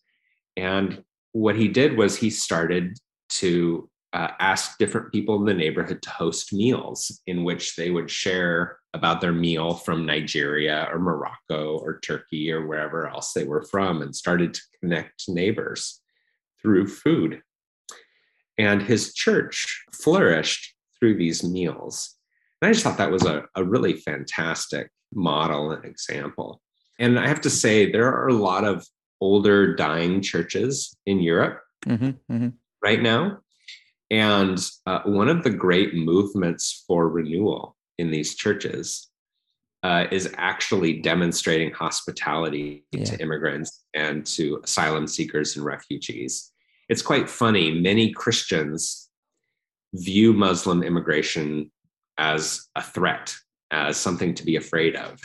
And 0.56 1.02
what 1.32 1.56
he 1.56 1.68
did 1.68 1.96
was 1.96 2.16
he 2.16 2.30
started 2.30 2.98
to 3.30 3.88
uh, 4.12 4.28
ask 4.40 4.78
different 4.78 5.12
people 5.12 5.36
in 5.36 5.44
the 5.44 5.54
neighborhood 5.54 6.02
to 6.02 6.10
host 6.10 6.52
meals 6.52 7.20
in 7.26 7.44
which 7.44 7.76
they 7.76 7.90
would 7.90 8.10
share 8.10 8.78
about 8.94 9.20
their 9.20 9.32
meal 9.32 9.74
from 9.74 10.06
Nigeria 10.06 10.88
or 10.90 10.98
Morocco 10.98 11.78
or 11.78 12.00
Turkey 12.00 12.50
or 12.50 12.66
wherever 12.66 13.06
else 13.06 13.32
they 13.32 13.44
were 13.44 13.62
from 13.62 14.00
and 14.00 14.16
started 14.16 14.54
to 14.54 14.62
connect 14.80 15.28
neighbors 15.28 16.00
through 16.60 16.88
food. 16.88 17.42
And 18.58 18.82
his 18.82 19.14
church 19.14 19.84
flourished 19.92 20.74
through 20.98 21.16
these 21.16 21.44
meals. 21.44 22.16
And 22.60 22.68
I 22.68 22.72
just 22.72 22.84
thought 22.84 22.98
that 22.98 23.12
was 23.12 23.24
a, 23.24 23.44
a 23.54 23.64
really 23.64 23.94
fantastic 23.94 24.90
model 25.12 25.70
and 25.70 25.84
example. 25.84 26.60
And 26.98 27.18
I 27.18 27.28
have 27.28 27.40
to 27.42 27.50
say, 27.50 27.90
there 27.90 28.12
are 28.12 28.28
a 28.28 28.34
lot 28.34 28.64
of 28.64 28.84
older 29.20 29.74
dying 29.74 30.20
churches 30.20 30.96
in 31.06 31.20
Europe 31.20 31.60
mm-hmm, 31.86 32.10
mm-hmm. 32.32 32.48
right 32.82 33.00
now. 33.00 33.38
And 34.10 34.58
uh, 34.86 35.00
one 35.04 35.28
of 35.28 35.44
the 35.44 35.50
great 35.50 35.94
movements 35.94 36.84
for 36.86 37.08
renewal 37.08 37.76
in 37.98 38.10
these 38.10 38.34
churches 38.34 39.08
uh, 39.82 40.06
is 40.10 40.32
actually 40.36 41.00
demonstrating 41.00 41.72
hospitality 41.72 42.84
yeah. 42.90 43.04
to 43.04 43.20
immigrants 43.20 43.84
and 43.94 44.26
to 44.26 44.60
asylum 44.64 45.06
seekers 45.06 45.56
and 45.56 45.64
refugees. 45.64 46.52
It's 46.88 47.02
quite 47.02 47.28
funny. 47.28 47.80
Many 47.80 48.12
Christians 48.12 49.08
view 49.94 50.32
Muslim 50.32 50.82
immigration 50.82 51.70
as 52.18 52.68
a 52.74 52.82
threat, 52.82 53.34
as 53.70 53.96
something 53.96 54.34
to 54.34 54.44
be 54.44 54.56
afraid 54.56 54.96
of. 54.96 55.20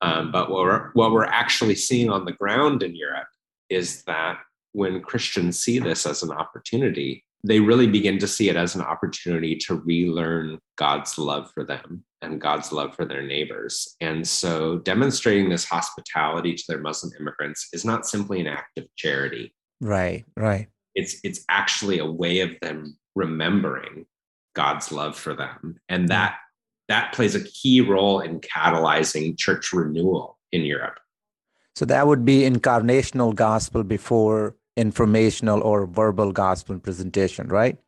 Um, 0.00 0.32
but 0.32 0.50
what 0.50 0.64
we're, 0.64 0.90
what 0.92 1.12
we're 1.12 1.24
actually 1.24 1.74
seeing 1.74 2.10
on 2.10 2.24
the 2.24 2.32
ground 2.32 2.82
in 2.82 2.94
Europe 2.94 3.28
is 3.70 4.02
that 4.04 4.38
when 4.72 5.00
Christians 5.00 5.58
see 5.58 5.78
this 5.78 6.04
as 6.04 6.22
an 6.22 6.30
opportunity, 6.30 7.24
they 7.44 7.60
really 7.60 7.86
begin 7.86 8.18
to 8.18 8.26
see 8.26 8.48
it 8.48 8.56
as 8.56 8.74
an 8.74 8.80
opportunity 8.80 9.56
to 9.56 9.76
relearn 9.76 10.58
God's 10.76 11.18
love 11.18 11.50
for 11.52 11.64
them 11.64 12.04
and 12.22 12.40
God's 12.40 12.72
love 12.72 12.94
for 12.96 13.04
their 13.04 13.22
neighbors. 13.22 13.96
And 14.00 14.26
so 14.26 14.78
demonstrating 14.78 15.50
this 15.50 15.64
hospitality 15.64 16.54
to 16.54 16.64
their 16.68 16.80
Muslim 16.80 17.12
immigrants 17.20 17.68
is 17.72 17.84
not 17.84 18.06
simply 18.06 18.40
an 18.40 18.46
act 18.46 18.78
of 18.78 18.86
charity. 18.96 19.54
Right, 19.80 20.24
right. 20.36 20.68
It's 20.94 21.16
it's 21.24 21.44
actually 21.48 21.98
a 21.98 22.06
way 22.06 22.40
of 22.40 22.50
them 22.60 22.96
remembering 23.14 24.06
God's 24.54 24.92
love 24.92 25.16
for 25.16 25.34
them. 25.34 25.80
And 25.88 26.02
mm-hmm. 26.02 26.08
that 26.08 26.36
that 26.88 27.12
plays 27.12 27.34
a 27.34 27.44
key 27.44 27.80
role 27.80 28.20
in 28.20 28.40
catalyzing 28.40 29.38
church 29.38 29.72
renewal 29.72 30.38
in 30.52 30.62
Europe. 30.62 30.98
So 31.76 31.84
that 31.86 32.06
would 32.06 32.24
be 32.24 32.42
incarnational 32.42 33.34
gospel 33.34 33.82
before 33.82 34.54
informational 34.76 35.62
or 35.62 35.86
verbal 35.86 36.32
gospel 36.32 36.78
presentation, 36.78 37.48
right? 37.48 37.78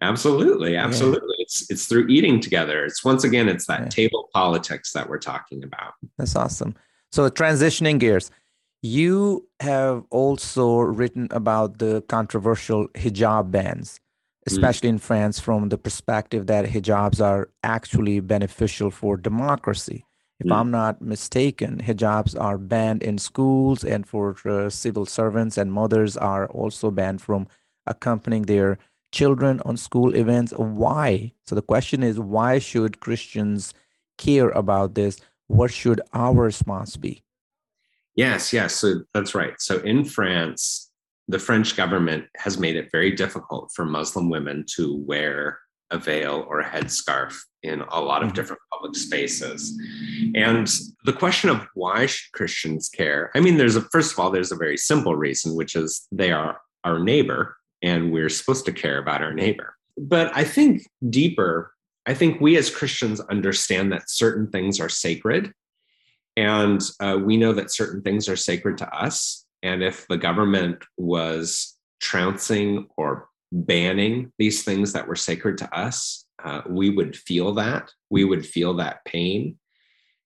Absolutely, 0.00 0.76
absolutely. 0.76 1.36
Yeah. 1.38 1.42
It's 1.44 1.70
it's 1.70 1.86
through 1.86 2.08
eating 2.08 2.40
together. 2.40 2.84
It's 2.84 3.04
once 3.04 3.24
again, 3.24 3.48
it's 3.48 3.66
that 3.66 3.80
yeah. 3.80 3.88
table 3.88 4.28
politics 4.34 4.92
that 4.92 5.08
we're 5.08 5.18
talking 5.18 5.62
about. 5.62 5.94
That's 6.18 6.34
awesome. 6.34 6.74
So 7.12 7.28
transitioning 7.30 8.00
gears, 8.00 8.30
you 8.82 9.48
have 9.60 10.04
also 10.10 10.80
written 10.80 11.28
about 11.30 11.78
the 11.78 12.02
controversial 12.08 12.88
hijab 12.88 13.50
bans 13.50 14.00
Mm. 14.42 14.52
especially 14.52 14.88
mm. 14.88 14.92
in 14.92 14.98
France, 14.98 15.38
from 15.38 15.68
the 15.68 15.78
perspective 15.78 16.46
that 16.46 16.66
hijabs 16.66 17.24
are 17.24 17.48
actually 17.62 18.20
beneficial 18.20 18.90
for 18.90 19.16
democracy. 19.16 20.04
If 20.40 20.48
mm. 20.48 20.56
I'm 20.56 20.70
not 20.70 21.00
mistaken, 21.00 21.80
hijabs 21.82 22.38
are 22.40 22.58
banned 22.58 23.02
in 23.02 23.18
schools 23.18 23.84
and 23.84 24.06
for 24.06 24.36
uh, 24.44 24.68
civil 24.68 25.06
servants, 25.06 25.56
and 25.56 25.72
mothers 25.72 26.16
are 26.16 26.48
also 26.48 26.90
banned 26.90 27.22
from 27.22 27.46
accompanying 27.86 28.42
their 28.42 28.78
children 29.12 29.60
on 29.64 29.76
school 29.76 30.14
events. 30.16 30.52
Why? 30.56 31.32
So 31.46 31.54
the 31.54 31.62
question 31.62 32.02
is 32.02 32.18
why 32.18 32.58
should 32.58 32.98
Christians 32.98 33.74
care 34.18 34.50
about 34.50 34.94
this? 34.94 35.20
What 35.46 35.70
should 35.70 36.00
our 36.12 36.34
response 36.34 36.96
be? 36.96 37.22
Yes, 38.16 38.52
yes. 38.52 38.76
So 38.76 39.02
that's 39.14 39.34
right. 39.34 39.54
So 39.58 39.78
in 39.78 40.04
France, 40.04 40.90
the 41.28 41.38
French 41.38 41.76
government 41.76 42.26
has 42.36 42.58
made 42.58 42.76
it 42.76 42.90
very 42.92 43.12
difficult 43.12 43.70
for 43.74 43.84
Muslim 43.84 44.28
women 44.28 44.64
to 44.76 44.96
wear 45.06 45.58
a 45.90 45.98
veil 45.98 46.44
or 46.48 46.60
a 46.60 46.68
headscarf 46.68 47.36
in 47.62 47.82
a 47.90 48.00
lot 48.00 48.22
of 48.22 48.28
mm-hmm. 48.28 48.36
different 48.36 48.62
public 48.72 48.96
spaces. 48.96 49.78
And 50.34 50.68
the 51.04 51.12
question 51.12 51.50
of 51.50 51.66
why 51.74 52.06
should 52.06 52.32
Christians 52.32 52.88
care? 52.88 53.30
I 53.34 53.40
mean, 53.40 53.56
there's 53.56 53.76
a 53.76 53.82
first 53.82 54.12
of 54.12 54.18
all, 54.18 54.30
there's 54.30 54.52
a 54.52 54.56
very 54.56 54.76
simple 54.76 55.14
reason, 55.14 55.54
which 55.54 55.76
is 55.76 56.06
they 56.10 56.32
are 56.32 56.60
our 56.84 56.98
neighbor 56.98 57.56
and 57.82 58.12
we're 58.12 58.28
supposed 58.28 58.64
to 58.66 58.72
care 58.72 58.98
about 58.98 59.22
our 59.22 59.34
neighbor. 59.34 59.76
But 59.96 60.32
I 60.34 60.44
think 60.44 60.86
deeper, 61.10 61.72
I 62.06 62.14
think 62.14 62.40
we 62.40 62.56
as 62.56 62.70
Christians 62.70 63.20
understand 63.20 63.92
that 63.92 64.08
certain 64.08 64.48
things 64.50 64.80
are 64.80 64.88
sacred. 64.88 65.52
And 66.36 66.80
uh, 67.00 67.18
we 67.22 67.36
know 67.36 67.52
that 67.52 67.72
certain 67.72 68.02
things 68.02 68.28
are 68.28 68.36
sacred 68.36 68.78
to 68.78 68.94
us. 68.94 69.44
And 69.62 69.82
if 69.82 70.06
the 70.08 70.16
government 70.16 70.82
was 70.96 71.76
trouncing 72.00 72.88
or 72.96 73.28
banning 73.52 74.32
these 74.38 74.64
things 74.64 74.92
that 74.92 75.06
were 75.06 75.16
sacred 75.16 75.58
to 75.58 75.76
us, 75.76 76.24
uh, 76.42 76.62
we 76.66 76.90
would 76.90 77.16
feel 77.16 77.54
that. 77.54 77.90
We 78.10 78.24
would 78.24 78.46
feel 78.46 78.74
that 78.74 79.04
pain. 79.04 79.58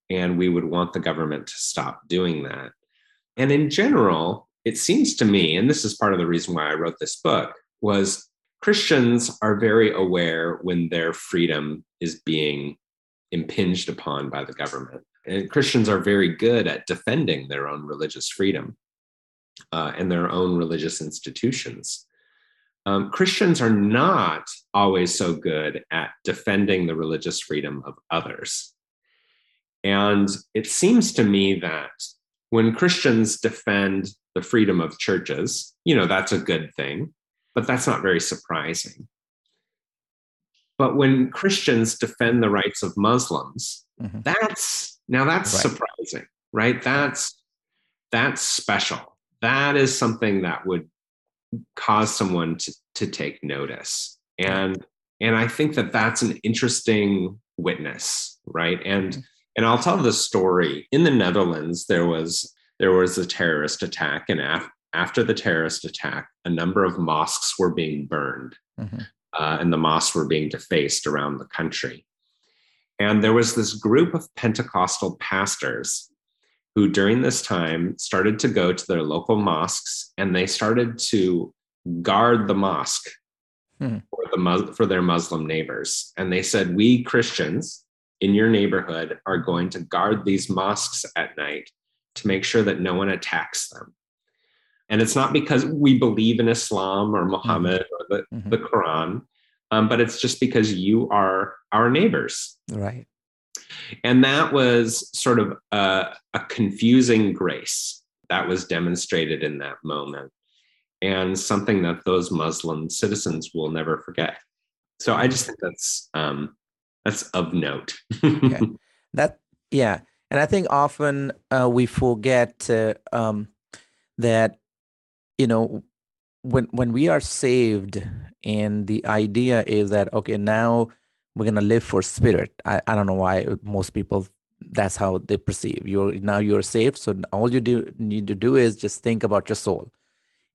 And 0.08 0.38
we 0.38 0.48
would 0.48 0.64
want 0.64 0.92
the 0.92 1.00
government 1.00 1.48
to 1.48 1.54
stop 1.54 2.02
doing 2.06 2.44
that. 2.44 2.70
And 3.36 3.50
in 3.50 3.68
general, 3.68 4.48
it 4.64 4.78
seems 4.78 5.16
to 5.16 5.24
me, 5.24 5.56
and 5.56 5.68
this 5.68 5.84
is 5.84 5.96
part 5.96 6.12
of 6.12 6.18
the 6.18 6.26
reason 6.26 6.54
why 6.54 6.70
I 6.70 6.74
wrote 6.74 6.96
this 6.98 7.16
book, 7.16 7.54
was 7.80 8.28
Christians 8.62 9.36
are 9.42 9.56
very 9.56 9.92
aware 9.92 10.58
when 10.62 10.88
their 10.88 11.12
freedom 11.12 11.84
is 12.00 12.20
being 12.20 12.76
impinged 13.32 13.88
upon 13.88 14.30
by 14.30 14.44
the 14.44 14.52
government. 14.52 15.02
And 15.26 15.50
Christians 15.50 15.88
are 15.88 15.98
very 15.98 16.34
good 16.34 16.66
at 16.66 16.86
defending 16.86 17.48
their 17.48 17.68
own 17.68 17.84
religious 17.84 18.28
freedom 18.28 18.76
uh, 19.72 19.92
and 19.96 20.10
their 20.10 20.30
own 20.30 20.56
religious 20.56 21.00
institutions. 21.00 22.06
Um, 22.84 23.10
Christians 23.10 23.60
are 23.60 23.70
not 23.70 24.44
always 24.72 25.12
so 25.12 25.34
good 25.34 25.82
at 25.90 26.10
defending 26.24 26.86
the 26.86 26.94
religious 26.94 27.40
freedom 27.40 27.82
of 27.84 27.94
others. 28.10 28.72
And 29.82 30.28
it 30.54 30.66
seems 30.66 31.12
to 31.14 31.24
me 31.24 31.58
that 31.60 31.90
when 32.50 32.74
Christians 32.74 33.40
defend 33.40 34.08
the 34.34 34.42
freedom 34.42 34.80
of 34.80 34.98
churches, 34.98 35.74
you 35.84 35.96
know, 35.96 36.06
that's 36.06 36.32
a 36.32 36.38
good 36.38 36.70
thing, 36.76 37.12
but 37.54 37.66
that's 37.66 37.86
not 37.86 38.02
very 38.02 38.20
surprising. 38.20 39.08
But 40.78 40.96
when 40.96 41.30
Christians 41.30 41.98
defend 41.98 42.42
the 42.42 42.50
rights 42.50 42.82
of 42.82 42.96
Muslims, 42.96 43.84
mm-hmm. 44.00 44.20
that's 44.22 44.95
now 45.08 45.24
that's 45.24 45.52
right. 45.52 45.62
surprising, 45.62 46.26
right? 46.52 46.82
That's 46.82 47.40
that's 48.12 48.40
special 48.42 49.16
that 49.42 49.76
is 49.76 49.96
something 49.96 50.42
that 50.42 50.66
would 50.66 50.88
cause 51.74 52.14
someone 52.14 52.56
to, 52.56 52.74
to 52.94 53.06
take 53.06 53.42
notice 53.42 54.18
and 54.38 54.84
and 55.20 55.36
i 55.36 55.46
think 55.46 55.74
that 55.74 55.92
that's 55.92 56.22
an 56.22 56.36
interesting 56.42 57.38
witness 57.56 58.38
right 58.46 58.80
and 58.84 59.12
mm-hmm. 59.12 59.20
and 59.56 59.66
i'll 59.66 59.78
tell 59.78 59.96
the 59.96 60.12
story 60.12 60.86
in 60.92 61.04
the 61.04 61.10
netherlands 61.10 61.86
there 61.86 62.06
was 62.06 62.52
there 62.78 62.92
was 62.92 63.16
a 63.16 63.26
terrorist 63.26 63.82
attack 63.82 64.26
and 64.28 64.40
af- 64.40 64.68
after 64.92 65.22
the 65.22 65.34
terrorist 65.34 65.84
attack 65.84 66.28
a 66.44 66.50
number 66.50 66.84
of 66.84 66.98
mosques 66.98 67.54
were 67.58 67.72
being 67.72 68.06
burned 68.06 68.56
mm-hmm. 68.78 68.98
uh, 69.38 69.58
and 69.60 69.72
the 69.72 69.78
mosques 69.78 70.14
were 70.14 70.26
being 70.26 70.48
defaced 70.48 71.06
around 71.06 71.38
the 71.38 71.46
country 71.46 72.04
and 72.98 73.22
there 73.22 73.32
was 73.32 73.54
this 73.54 73.74
group 73.74 74.14
of 74.14 74.32
pentecostal 74.36 75.16
pastors 75.16 76.10
who 76.74 76.88
during 76.88 77.22
this 77.22 77.42
time 77.42 77.96
started 77.98 78.38
to 78.38 78.48
go 78.48 78.72
to 78.72 78.86
their 78.86 79.02
local 79.02 79.36
mosques 79.36 80.12
and 80.18 80.34
they 80.34 80.46
started 80.46 80.98
to 80.98 81.52
guard 82.02 82.48
the 82.48 82.54
mosque 82.54 83.08
hmm. 83.80 83.98
for, 84.10 84.24
the, 84.30 84.72
for 84.76 84.86
their 84.86 85.02
Muslim 85.02 85.46
neighbors. 85.46 86.12
And 86.16 86.32
they 86.32 86.42
said, 86.42 86.76
We 86.76 87.02
Christians 87.02 87.84
in 88.20 88.34
your 88.34 88.50
neighborhood 88.50 89.18
are 89.26 89.38
going 89.38 89.70
to 89.70 89.80
guard 89.80 90.24
these 90.24 90.50
mosques 90.50 91.04
at 91.16 91.36
night 91.36 91.70
to 92.16 92.26
make 92.26 92.44
sure 92.44 92.62
that 92.62 92.80
no 92.80 92.94
one 92.94 93.10
attacks 93.10 93.68
them. 93.68 93.94
And 94.88 95.02
it's 95.02 95.16
not 95.16 95.32
because 95.32 95.64
we 95.66 95.98
believe 95.98 96.40
in 96.40 96.48
Islam 96.48 97.14
or 97.14 97.24
Muhammad 97.24 97.82
mm-hmm. 97.82 98.14
or 98.14 98.18
the, 98.30 98.36
mm-hmm. 98.36 98.50
the 98.50 98.58
Quran, 98.58 99.22
um, 99.70 99.88
but 99.88 100.00
it's 100.00 100.20
just 100.20 100.40
because 100.40 100.72
you 100.72 101.08
are 101.10 101.54
our 101.72 101.90
neighbors. 101.90 102.56
Right. 102.70 103.06
And 104.04 104.24
that 104.24 104.52
was 104.52 105.10
sort 105.18 105.38
of 105.38 105.56
a, 105.72 106.14
a 106.34 106.40
confusing 106.48 107.32
grace 107.32 108.02
that 108.28 108.48
was 108.48 108.66
demonstrated 108.66 109.42
in 109.42 109.58
that 109.58 109.76
moment 109.84 110.32
and 111.02 111.38
something 111.38 111.82
that 111.82 112.04
those 112.04 112.30
Muslim 112.30 112.88
citizens 112.90 113.50
will 113.54 113.70
never 113.70 113.98
forget. 113.98 114.38
So 114.98 115.14
I 115.14 115.28
just 115.28 115.46
think 115.46 115.58
that's 115.60 116.08
um, 116.14 116.56
that's 117.04 117.28
of 117.30 117.52
note. 117.52 117.94
okay. 118.22 118.60
That 119.14 119.38
yeah, 119.70 120.00
and 120.30 120.38
I 120.38 120.44
think 120.44 120.66
often 120.68 121.32
uh, 121.50 121.70
we 121.70 121.86
forget 121.86 122.68
uh, 122.68 122.94
um, 123.14 123.48
that 124.18 124.58
you 125.38 125.46
know 125.46 125.84
when 126.42 126.68
when 126.70 126.92
we 126.92 127.08
are 127.08 127.20
saved, 127.20 128.06
and 128.46 128.86
the 128.86 129.04
idea 129.06 129.64
is 129.66 129.90
that 129.90 130.12
okay 130.14 130.38
now 130.38 130.88
we're 131.34 131.44
gonna 131.44 131.60
live 131.60 131.84
for 131.84 132.00
spirit. 132.00 132.50
I, 132.64 132.80
I 132.86 132.94
don't 132.94 133.06
know 133.06 133.14
why 133.14 133.46
most 133.62 133.90
people 133.90 134.26
that's 134.70 134.96
how 134.96 135.18
they 135.18 135.36
perceive. 135.36 135.82
You're 135.84 136.14
now 136.14 136.38
you're 136.38 136.62
saved 136.62 136.96
so 136.96 137.14
all 137.32 137.52
you 137.52 137.60
do 137.60 137.92
need 137.98 138.26
to 138.28 138.34
do 138.34 138.56
is 138.56 138.76
just 138.76 139.02
think 139.02 139.22
about 139.22 139.50
your 139.50 139.56
soul. 139.56 139.92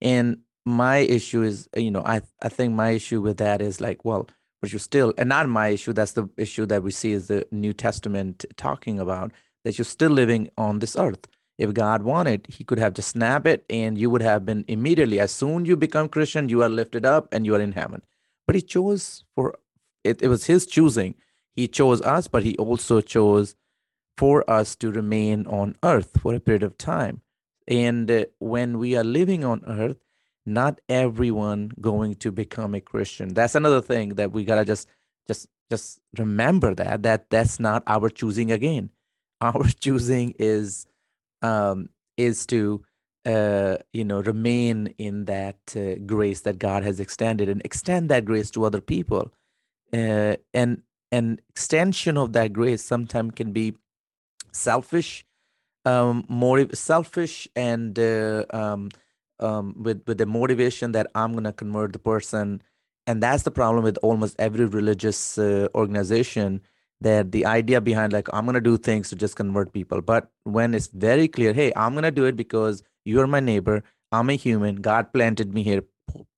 And 0.01 0.39
my 0.65 0.97
issue 0.97 1.41
is 1.41 1.67
you 1.75 1.89
know 1.89 2.03
i 2.05 2.21
i 2.41 2.49
think 2.49 2.73
my 2.73 2.91
issue 2.91 3.19
with 3.19 3.37
that 3.37 3.61
is 3.61 3.81
like 3.81 4.05
well 4.05 4.27
but 4.61 4.71
you're 4.71 4.79
still 4.79 5.13
and 5.17 5.29
not 5.29 5.49
my 5.49 5.69
issue 5.69 5.91
that's 5.91 6.11
the 6.11 6.29
issue 6.37 6.65
that 6.65 6.83
we 6.83 6.91
see 6.91 7.11
is 7.11 7.27
the 7.27 7.45
new 7.51 7.73
testament 7.73 8.45
talking 8.57 8.99
about 8.99 9.31
that 9.63 9.77
you're 9.77 9.85
still 9.85 10.11
living 10.11 10.49
on 10.57 10.79
this 10.79 10.95
earth 10.95 11.27
if 11.61 11.73
god 11.73 12.03
wanted 12.03 12.45
he 12.49 12.63
could 12.63 12.79
have 12.79 12.93
just 12.93 13.09
snap 13.09 13.47
it 13.47 13.65
and 13.69 13.97
you 13.97 14.09
would 14.09 14.21
have 14.21 14.45
been 14.45 14.63
immediately 14.67 15.19
as 15.19 15.31
soon 15.31 15.65
you 15.65 15.77
become 15.77 16.09
christian 16.09 16.49
you 16.49 16.63
are 16.63 16.69
lifted 16.69 17.05
up 17.05 17.27
and 17.31 17.45
you 17.45 17.55
are 17.55 17.61
in 17.61 17.73
heaven 17.73 18.01
but 18.47 18.55
he 18.55 18.61
chose 18.61 19.23
for 19.35 19.57
it, 20.03 20.21
it 20.21 20.27
was 20.27 20.45
his 20.45 20.65
choosing. 20.65 21.15
He 21.55 21.67
chose 21.67 22.01
us, 22.01 22.27
but 22.27 22.43
he 22.43 22.55
also 22.57 23.01
chose 23.01 23.55
for 24.17 24.49
us 24.49 24.75
to 24.77 24.91
remain 24.91 25.45
on 25.47 25.75
earth 25.83 26.19
for 26.21 26.33
a 26.33 26.39
period 26.39 26.63
of 26.63 26.77
time. 26.77 27.21
And 27.67 28.09
uh, 28.09 28.25
when 28.39 28.77
we 28.77 28.95
are 28.95 29.03
living 29.03 29.43
on 29.43 29.63
earth, 29.67 29.97
not 30.45 30.81
everyone 30.89 31.71
going 31.79 32.15
to 32.15 32.31
become 32.31 32.73
a 32.73 32.81
Christian. 32.81 33.33
That's 33.33 33.55
another 33.55 33.81
thing 33.81 34.15
that 34.15 34.31
we 34.31 34.43
gotta 34.43 34.65
just 34.65 34.87
just 35.27 35.47
just 35.69 35.99
remember 36.17 36.73
that 36.75 37.03
that 37.03 37.29
that's 37.29 37.59
not 37.59 37.83
our 37.85 38.09
choosing 38.09 38.51
again. 38.51 38.89
Our 39.41 39.65
choosing 39.79 40.35
is 40.37 40.85
um 41.41 41.89
is 42.17 42.45
to 42.47 42.83
uh 43.25 43.77
you 43.93 44.03
know 44.03 44.21
remain 44.21 44.93
in 44.97 45.25
that 45.25 45.59
uh, 45.75 45.95
grace 46.05 46.41
that 46.41 46.59
God 46.59 46.83
has 46.83 46.99
extended 46.99 47.49
and 47.49 47.61
extend 47.63 48.09
that 48.09 48.25
grace 48.25 48.51
to 48.51 48.65
other 48.65 48.81
people. 48.81 49.31
Uh, 49.93 50.37
and 50.53 50.81
an 51.11 51.39
extension 51.49 52.17
of 52.17 52.33
that 52.33 52.53
grace 52.53 52.83
sometimes 52.83 53.33
can 53.35 53.51
be 53.51 53.75
selfish 54.53 55.25
um 55.85 56.25
more 56.27 56.65
selfish 56.73 57.47
and 57.55 57.97
uh, 57.97 58.45
um, 58.51 58.89
um, 59.39 59.73
with 59.77 60.03
with 60.07 60.17
the 60.17 60.25
motivation 60.25 60.91
that 60.91 61.07
i'm 61.15 61.33
to 61.43 61.53
convert 61.53 61.93
the 61.93 61.99
person. 61.99 62.61
And 63.07 63.21
that's 63.21 63.43
the 63.43 63.51
problem 63.51 63.83
with 63.83 63.97
almost 64.03 64.35
every 64.39 64.65
religious 64.65 65.37
uh, 65.37 65.67
organization 65.73 66.61
that 67.01 67.31
the 67.31 67.45
idea 67.45 67.81
behind 67.81 68.13
like 68.13 68.27
i'm 68.33 68.45
going 68.45 68.53
to 68.53 68.61
do 68.61 68.77
things 68.77 69.09
to 69.09 69.15
just 69.15 69.35
convert 69.35 69.73
people 69.73 70.01
but 70.01 70.29
when 70.43 70.73
it's 70.73 70.87
very 70.87 71.27
clear 71.27 71.53
hey 71.53 71.71
i'm 71.75 71.93
going 71.93 72.03
to 72.03 72.11
do 72.11 72.25
it 72.25 72.35
because 72.35 72.83
you're 73.05 73.27
my 73.27 73.39
neighbor 73.39 73.83
i'm 74.11 74.29
a 74.29 74.33
human 74.33 74.75
god 74.75 75.11
planted 75.13 75.53
me 75.53 75.63
here 75.63 75.81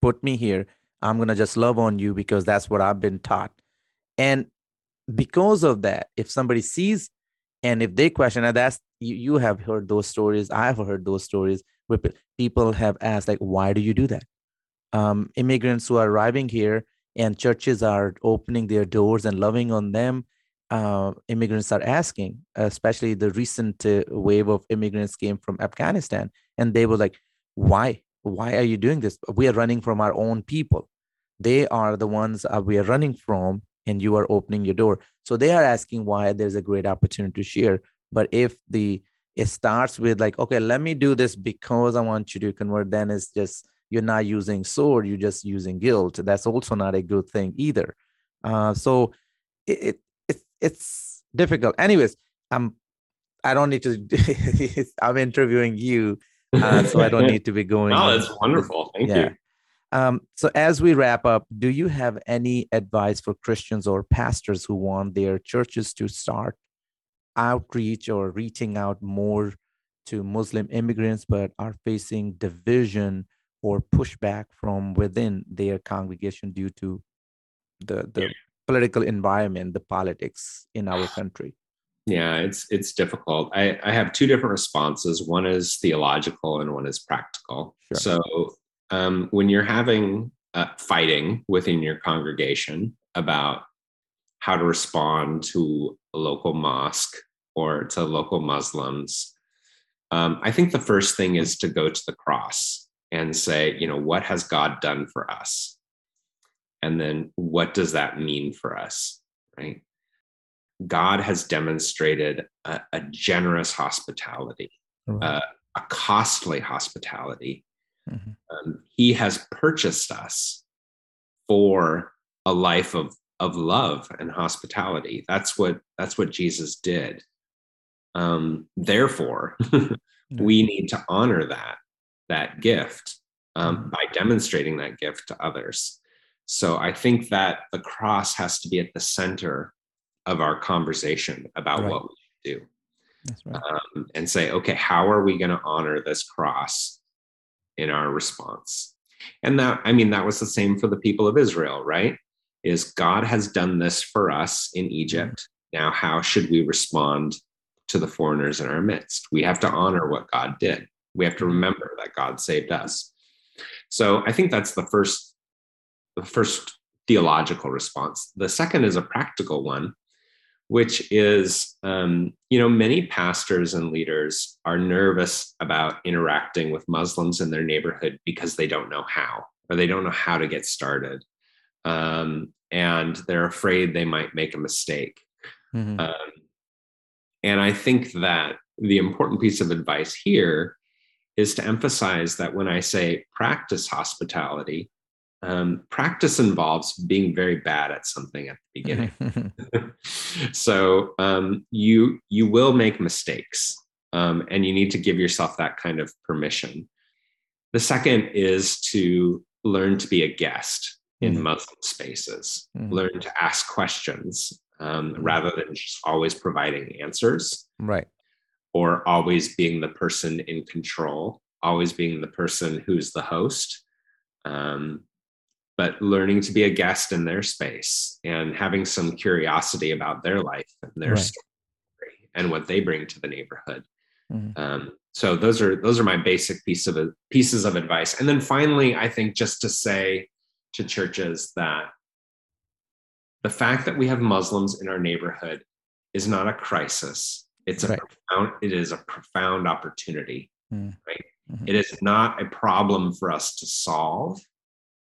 put 0.02 0.24
me 0.24 0.38
here 0.38 0.66
I'm 1.04 1.18
going 1.18 1.28
to 1.28 1.36
just 1.36 1.58
love 1.58 1.78
on 1.78 2.00
you 2.00 2.14
because 2.14 2.46
that's 2.46 2.70
what 2.70 2.82
I've 2.82 3.02
been 3.02 3.20
taught. 3.20 3.52
And 4.18 4.48
because 5.14 5.64
of 5.64 5.82
that, 5.82 6.08
if 6.16 6.32
somebody 6.32 6.62
sees 6.62 7.10
and 7.62 7.84
if 7.84 7.96
they 7.96 8.10
question, 8.10 8.46
and 8.46 8.56
that's 8.56 8.80
you, 9.00 9.16
you 9.16 9.38
have 9.38 9.60
heard 9.60 9.90
those 9.90 10.08
stories, 10.08 10.50
I've 10.50 10.78
heard 10.78 11.06
those 11.06 11.24
stories 11.24 11.62
where 11.88 12.00
people 12.38 12.72
have 12.72 12.98
asked, 13.02 13.28
like, 13.28 13.40
why 13.40 13.74
do 13.74 13.82
you 13.82 13.94
do 13.94 14.08
that? 14.08 14.24
Um, 14.94 15.30
immigrants 15.36 15.88
who 15.88 15.98
are 15.98 16.10
arriving 16.10 16.48
here 16.48 16.86
and 17.16 17.38
churches 17.38 17.84
are 17.84 18.16
opening 18.24 18.68
their 18.68 18.86
doors 18.86 19.26
and 19.26 19.40
loving 19.40 19.72
on 19.72 19.92
them. 19.92 20.26
Uh, 20.70 21.12
immigrants 21.28 21.72
are 21.72 21.84
asking, 21.84 22.40
especially 22.56 23.14
the 23.14 23.30
recent 23.32 23.86
uh, 23.86 24.04
wave 24.08 24.48
of 24.48 24.66
immigrants 24.70 25.16
came 25.16 25.38
from 25.38 25.58
Afghanistan, 25.60 26.32
and 26.58 26.74
they 26.74 26.86
were 26.86 26.98
like, 26.98 27.20
"Why? 27.56 28.02
Why 28.24 28.56
are 28.56 28.64
you 28.64 28.78
doing 28.78 29.02
this? 29.02 29.18
We 29.34 29.48
are 29.48 29.54
running 29.54 29.82
from 29.82 30.02
our 30.02 30.14
own 30.14 30.42
people. 30.42 30.90
They 31.40 31.68
are 31.68 31.98
the 31.98 32.08
ones 32.08 32.46
uh, 32.46 32.62
we 32.64 32.78
are 32.78 32.84
running 32.84 33.14
from 33.14 33.62
and 33.86 34.02
you 34.02 34.16
are 34.16 34.26
opening 34.32 34.64
your 34.66 34.74
door. 34.74 35.00
So 35.26 35.36
they 35.36 35.52
are 35.52 35.64
asking 35.64 36.06
why 36.06 36.34
there's 36.34 36.56
a 36.56 36.62
great 36.62 36.86
opportunity 36.86 37.34
to 37.42 37.44
share. 37.44 37.82
But 38.12 38.30
if 38.32 38.56
the 38.70 39.04
it 39.36 39.48
starts 39.48 40.00
with 40.00 40.20
like 40.20 40.38
okay 40.38 40.60
let 40.60 40.80
me 40.80 40.94
do 40.94 41.16
this 41.16 41.36
because 41.36 41.96
i 41.96 42.02
want 42.02 42.36
you 42.36 42.40
to 42.40 42.54
convert 42.54 42.92
then 42.92 43.10
it's 43.10 43.32
just 43.32 43.68
you're 43.90 44.02
not 44.04 44.26
using 44.28 44.64
sword 44.64 45.08
you're 45.08 45.18
just 45.18 45.44
using 45.44 45.80
guilt. 45.80 46.20
That's 46.24 46.48
also 46.48 46.76
not 46.76 46.96
a 46.96 47.02
good 47.02 47.28
thing 47.30 47.54
either. 47.58 47.96
Uh, 48.44 48.74
so 48.74 49.14
it, 49.68 49.84
it, 49.84 50.00
it's 50.64 51.22
difficult 51.36 51.76
anyways 51.78 52.16
i'm 52.52 52.76
i 53.44 53.54
don't 53.54 53.70
need 53.70 53.84
to 53.84 54.86
i'm 55.02 55.18
interviewing 55.18 55.78
you 55.78 56.18
uh, 56.54 56.84
so 56.84 57.02
i 57.02 57.10
don't 57.10 57.28
need 57.34 57.46
to 57.46 57.52
be 57.52 57.64
going 57.64 57.94
oh 57.94 58.18
that's 58.18 58.32
wonderful 58.42 58.90
thank 58.96 59.10
yeah. 59.10 59.30
you 59.30 59.36
um, 59.94 60.22
so, 60.36 60.50
as 60.56 60.82
we 60.82 60.96
wrap 60.96 61.24
up, 61.24 61.46
do 61.56 61.70
you 61.70 61.88
have 61.88 62.18
any 62.26 62.68
advice 62.72 63.22
for 63.22 63.36
Christians 63.36 63.86
or 63.86 64.02
pastors 64.02 64.66
who 64.66 64.74
want 64.74 65.14
their 65.14 65.38
churches 65.38 65.94
to 65.94 66.08
start 66.08 66.58
outreach 67.36 68.10
or 68.10 68.32
reaching 68.32 68.76
out 68.76 69.04
more 69.04 69.54
to 70.08 70.24
Muslim 70.24 70.68
immigrants, 70.72 71.26
but 71.26 71.52
are 71.60 71.76
facing 71.86 72.34
division 72.34 73.28
or 73.62 73.82
pushback 73.82 74.46
from 74.60 74.96
within 74.96 75.46
their 75.50 75.80
congregation 75.80 76.52
due 76.52 76.70
to 76.70 77.02
the 77.80 78.10
the. 78.14 78.34
Political 78.68 79.04
environment, 79.04 79.74
the 79.74 79.80
politics 79.80 80.68
in 80.74 80.88
our 80.88 81.08
country? 81.08 81.56
Yeah, 82.06 82.36
it's 82.36 82.68
it's 82.70 82.94
difficult. 82.94 83.52
I, 83.54 83.80
I 83.82 83.94
have 83.94 84.12
two 84.12 84.28
different 84.28 84.52
responses. 84.52 85.26
One 85.26 85.46
is 85.46 85.78
theological 85.78 86.60
and 86.60 86.74
one 86.74 86.86
is 86.86 87.00
practical. 87.00 87.76
Sure. 87.94 88.20
So 88.20 88.56
um, 88.90 89.30
when 89.32 89.48
you're 89.48 89.64
having 89.64 90.32
uh, 90.54 90.68
fighting 90.78 91.46
within 91.48 91.82
your 91.82 91.96
congregation 91.96 92.98
about 93.16 93.64
how 94.40 94.58
to 94.58 94.66
respond 94.66 95.44
to 95.44 95.98
a 96.14 96.18
local 96.18 96.54
mosque 96.54 97.16
or 97.56 97.86
to 97.86 98.04
local 98.04 98.42
Muslims, 98.42 99.34
um, 100.12 100.40
I 100.44 100.52
think 100.52 100.72
the 100.72 100.80
first 100.80 101.16
thing 101.16 101.38
is 101.38 101.58
to 101.60 101.70
go 101.70 101.90
to 101.90 102.04
the 102.06 102.14
cross 102.14 102.90
and 103.14 103.36
say, 103.36 103.78
you 103.80 103.88
know, 103.88 103.98
what 103.98 104.24
has 104.24 104.44
God 104.44 104.82
done 104.82 105.08
for 105.08 105.30
us? 105.32 105.73
And 106.84 107.00
then 107.00 107.32
what 107.36 107.74
does 107.74 107.94
that 107.94 108.20
mean 108.20 108.54
for 108.54 108.78
us? 108.78 109.22
Right? 109.58 109.82
God 110.86 111.22
has 111.22 111.46
demonstrated 111.46 112.46
a, 112.66 112.82
a 112.92 113.02
generous 113.10 113.72
hospitality, 113.72 114.72
right. 115.08 115.24
uh, 115.38 115.42
a 115.78 115.82
costly 115.90 116.60
hospitality 116.60 117.64
Mm-hmm. 118.10 118.32
Um, 118.56 118.84
he 118.96 119.14
has 119.14 119.46
purchased 119.52 120.12
us 120.12 120.64
for 121.48 122.12
a 122.46 122.54
life 122.54 122.96
of 122.96 123.16
of 123.40 123.56
love 123.56 124.10
and 124.20 124.32
hospitality. 124.32 125.26
That's 125.28 125.58
what 125.58 125.80
that's 125.98 126.18
what 126.18 126.30
Jesus 126.30 126.76
did. 126.76 127.24
Um, 128.16 128.68
therefore, 128.78 129.58
we 130.32 130.64
need 130.64 130.88
to 130.90 131.04
honor 131.10 131.48
that 131.48 131.78
that 132.30 132.62
gift 132.62 133.18
um, 133.56 133.78
Mhm. 133.78 133.92
by 133.92 134.06
demonstrating 134.14 134.78
that 134.78 134.98
gift 134.98 135.28
to 135.28 135.42
others. 135.44 136.00
So 136.46 136.78
I 136.78 136.94
think 136.94 137.30
that 137.30 137.60
the 137.72 137.80
cross 137.80 138.36
has 138.36 138.60
to 138.60 138.70
be 138.70 138.80
at 138.80 138.94
the 138.94 139.00
center 139.00 139.74
of 140.26 140.42
our 140.42 140.60
conversation 140.60 141.48
about 141.56 141.82
Right. 141.82 141.90
what 141.92 142.04
we 142.04 142.16
should 142.16 142.60
do 142.60 142.66
That's 143.26 143.46
right. 143.46 143.62
um, 143.96 144.08
and 144.16 144.30
say, 144.30 144.52
okay, 144.52 144.74
how 144.76 145.10
are 145.10 145.24
we 145.24 145.38
going 145.38 145.52
to 145.52 145.62
honor 145.64 146.02
this 146.04 146.24
cross 146.24 147.00
in 147.78 147.90
our 147.90 148.10
response? 148.12 148.96
And 149.42 149.60
that, 149.60 149.82
I 149.86 149.94
mean, 149.94 150.10
that 150.12 150.26
was 150.26 150.40
the 150.40 150.46
same 150.46 150.78
for 150.78 150.88
the 150.88 150.98
people 150.98 151.28
of 151.28 151.38
Israel, 151.38 151.84
right? 151.84 152.18
Is 152.64 152.92
God 152.94 153.24
has 153.24 153.48
done 153.48 153.80
this 153.80 154.02
for 154.02 154.32
us 154.32 154.70
in 154.74 154.86
Egypt. 154.92 155.48
Now, 155.72 155.92
how 155.92 156.22
should 156.22 156.50
we 156.50 156.62
respond 156.66 157.36
to 157.90 157.98
the 158.00 158.08
foreigners 158.08 158.62
in 158.62 158.68
our 158.70 158.82
midst? 158.82 159.28
We 159.32 159.44
have 159.44 159.60
to 159.62 159.70
honor 159.70 160.10
what 160.10 160.30
God 160.32 160.56
did. 160.60 160.88
We 161.14 161.26
have 161.26 161.36
to 161.38 161.46
remember 161.46 161.92
that 161.98 162.16
God 162.16 162.40
saved 162.40 162.72
us. 162.72 163.12
So 163.90 164.24
I 164.26 164.32
think 164.32 164.52
that's 164.52 164.74
the 164.74 164.86
first, 164.88 165.33
the 166.16 166.24
first 166.24 166.78
theological 167.08 167.70
response. 167.70 168.32
The 168.36 168.50
second 168.50 168.86
is 168.86 168.96
a 168.96 169.02
practical 169.02 169.64
one, 169.64 169.94
which 170.68 171.12
is, 171.12 171.76
um, 171.84 172.34
you 172.50 172.60
know, 172.60 172.70
many 172.70 173.08
pastors 173.08 173.74
and 173.74 173.92
leaders 173.92 174.58
are 174.66 174.78
nervous 174.78 175.56
about 175.60 175.98
interacting 176.06 176.72
with 176.72 176.88
Muslims 176.88 177.42
in 177.42 177.52
their 177.52 177.64
neighborhood 177.64 178.20
because 178.26 178.56
they 178.56 178.68
don't 178.68 178.90
know 178.90 179.04
how, 179.08 179.46
or 179.70 179.76
they 179.76 179.88
don't 179.88 180.04
know 180.04 180.10
how 180.10 180.38
to 180.38 180.48
get 180.48 180.66
started. 180.66 181.24
Um, 181.86 182.54
and 182.72 183.16
they're 183.28 183.46
afraid 183.46 183.94
they 183.94 184.06
might 184.06 184.34
make 184.34 184.56
a 184.56 184.60
mistake. 184.60 185.20
Mhm. 185.76 186.00
Um, 186.00 186.32
and 187.44 187.60
I 187.60 187.74
think 187.74 188.14
that 188.14 188.56
the 188.78 188.98
important 188.98 189.42
piece 189.42 189.62
of 189.62 189.70
advice 189.70 190.16
here 190.16 190.78
is 191.36 191.56
to 191.56 191.66
emphasize 191.66 192.38
that 192.38 192.54
when 192.54 192.68
I 192.68 192.80
say 192.80 193.26
practice 193.34 193.88
hospitality, 193.88 194.90
um, 195.44 195.84
practice 195.90 196.40
involves 196.40 196.94
being 196.94 197.36
very 197.36 197.58
bad 197.58 197.92
at 197.92 198.08
something 198.08 198.48
at 198.50 198.58
the 198.74 198.82
beginning. 198.82 199.52
so 200.54 201.14
um, 201.20 201.66
you 201.72 202.20
you 202.30 202.48
will 202.48 202.74
make 202.74 203.00
mistakes, 203.00 203.76
um, 204.14 204.48
and 204.50 204.66
you 204.66 204.74
need 204.74 204.92
to 204.92 204.98
give 204.98 205.20
yourself 205.20 205.58
that 205.58 205.78
kind 205.78 206.00
of 206.00 206.12
permission. 206.26 206.88
The 207.74 207.80
second 207.80 208.30
is 208.34 208.80
to 208.92 209.44
learn 209.64 209.98
to 209.98 210.08
be 210.08 210.24
a 210.24 210.34
guest 210.34 211.00
in 211.22 211.36
Mhm. 211.36 211.42
Muslim 211.42 211.78
spaces. 211.82 212.70
Mhm. 212.78 212.92
Learn 212.92 213.20
to 213.22 213.44
ask 213.44 213.68
questions 213.68 214.62
um, 214.80 215.16
rather 215.20 215.52
than 215.56 215.74
just 215.74 216.00
always 216.04 216.34
providing 216.36 217.02
answers 217.02 217.68
right. 217.80 218.08
or 218.74 219.08
always 219.08 219.56
being 219.56 219.80
the 219.80 219.88
person 219.88 220.42
in 220.42 220.66
control, 220.66 221.42
always 221.62 221.94
being 221.94 222.20
the 222.22 222.28
person 222.28 222.80
who's 222.86 223.12
the 223.12 223.22
host. 223.22 223.84
Um, 224.46 225.06
but 225.78 226.02
learning 226.02 226.42
to 226.42 226.52
be 226.52 226.64
a 226.64 226.70
guest 226.70 227.12
in 227.12 227.26
their 227.26 227.42
space 227.42 228.20
and 228.24 228.56
having 228.56 228.86
some 228.86 229.12
curiosity 229.16 229.92
about 229.92 230.24
their 230.24 230.42
life 230.42 230.72
and 230.84 230.92
their 230.96 231.14
Right. 231.14 231.20
story 231.20 232.30
and 232.36 232.52
what 232.52 232.68
they 232.68 232.80
bring 232.80 233.08
to 233.08 233.20
the 233.20 233.28
neighborhood. 233.28 233.84
Mhm. 234.32 234.58
Um, 234.58 234.98
so 235.14 235.36
those 235.36 235.62
are 235.62 235.76
those 235.82 236.00
are 236.00 236.04
my 236.04 236.18
basic 236.18 236.64
piece 236.66 236.88
of 236.88 236.98
pieces 237.30 237.66
of 237.66 237.76
advice. 237.76 238.20
And 238.20 238.28
then 238.30 238.40
finally, 238.42 238.96
I 238.96 239.10
think 239.10 239.36
just 239.36 239.62
to 239.62 239.70
say 239.70 240.30
to 240.74 240.84
churches 240.84 241.52
that 241.56 241.92
the 243.44 243.50
fact 243.50 243.86
that 243.86 243.98
we 243.98 244.08
have 244.08 244.22
Muslims 244.22 244.82
in 244.82 244.88
our 244.88 245.00
neighborhood 245.00 245.64
is 246.14 246.28
not 246.28 246.48
a 246.48 246.54
crisis. 246.54 247.48
It's 247.66 247.84
a 247.84 247.90
Right. 247.90 248.00
profound, 248.00 248.54
it 248.62 248.72
is 248.72 248.92
a 248.92 248.98
profound 248.98 249.68
opportunity. 249.68 250.50
Mm. 250.74 250.98
Right. 251.06 251.26
Mhm. 251.52 251.68
It 251.70 251.76
is 251.76 252.02
not 252.02 252.42
a 252.42 252.46
problem 252.46 253.14
for 253.14 253.32
us 253.32 253.56
to 253.58 253.66
solve. 253.66 254.42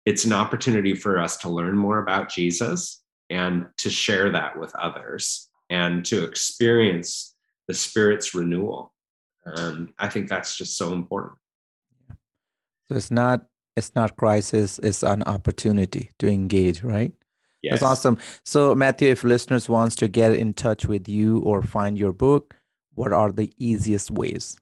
It's 0.07 0.25
an 0.25 0.33
opportunity 0.33 0.95
for 0.95 1.19
us 1.19 1.37
to 1.39 1.49
learn 1.49 1.77
more 1.77 1.99
about 1.99 2.31
Jesus 2.31 3.03
and 3.29 3.67
to 3.79 3.91
share 3.91 4.31
that 4.31 4.59
with 4.59 4.75
others 4.77 5.49
and 5.69 6.05
to 6.07 6.25
experience 6.25 7.35
the 7.67 7.75
Spirit's 7.75 8.35
renewal. 8.35 8.93
Um, 9.45 9.93
I 9.99 10.09
think 10.09 10.29
that's 10.29 10.57
just 10.57 10.77
so 10.77 10.93
important. 10.93 11.39
So 12.89 12.97
it's 12.97 13.11
not 13.11 13.47
it's 13.77 13.95
not 13.95 14.17
crisis, 14.17 14.79
it's 14.83 15.03
an 15.03 15.23
opportunity 15.25 16.13
to 16.19 16.29
engage, 16.29 16.83
right? 16.83 17.13
Yes. 17.63 17.73
That's 17.73 17.83
awesome. 17.83 18.19
So 18.45 18.75
Matthew, 18.75 19.11
if 19.11 19.23
listeners 19.23 19.69
wants 19.69 19.97
to 19.97 20.09
get 20.09 20.33
in 20.33 20.55
touch 20.55 20.87
with 20.87 21.09
you 21.09 21.41
or 21.41 21.63
find 21.63 21.99
your 21.99 22.13
book, 22.13 22.55
what 22.95 23.13
are 23.13 23.33
the 23.33 23.53
easiest 23.59 24.11
ways? 24.11 24.57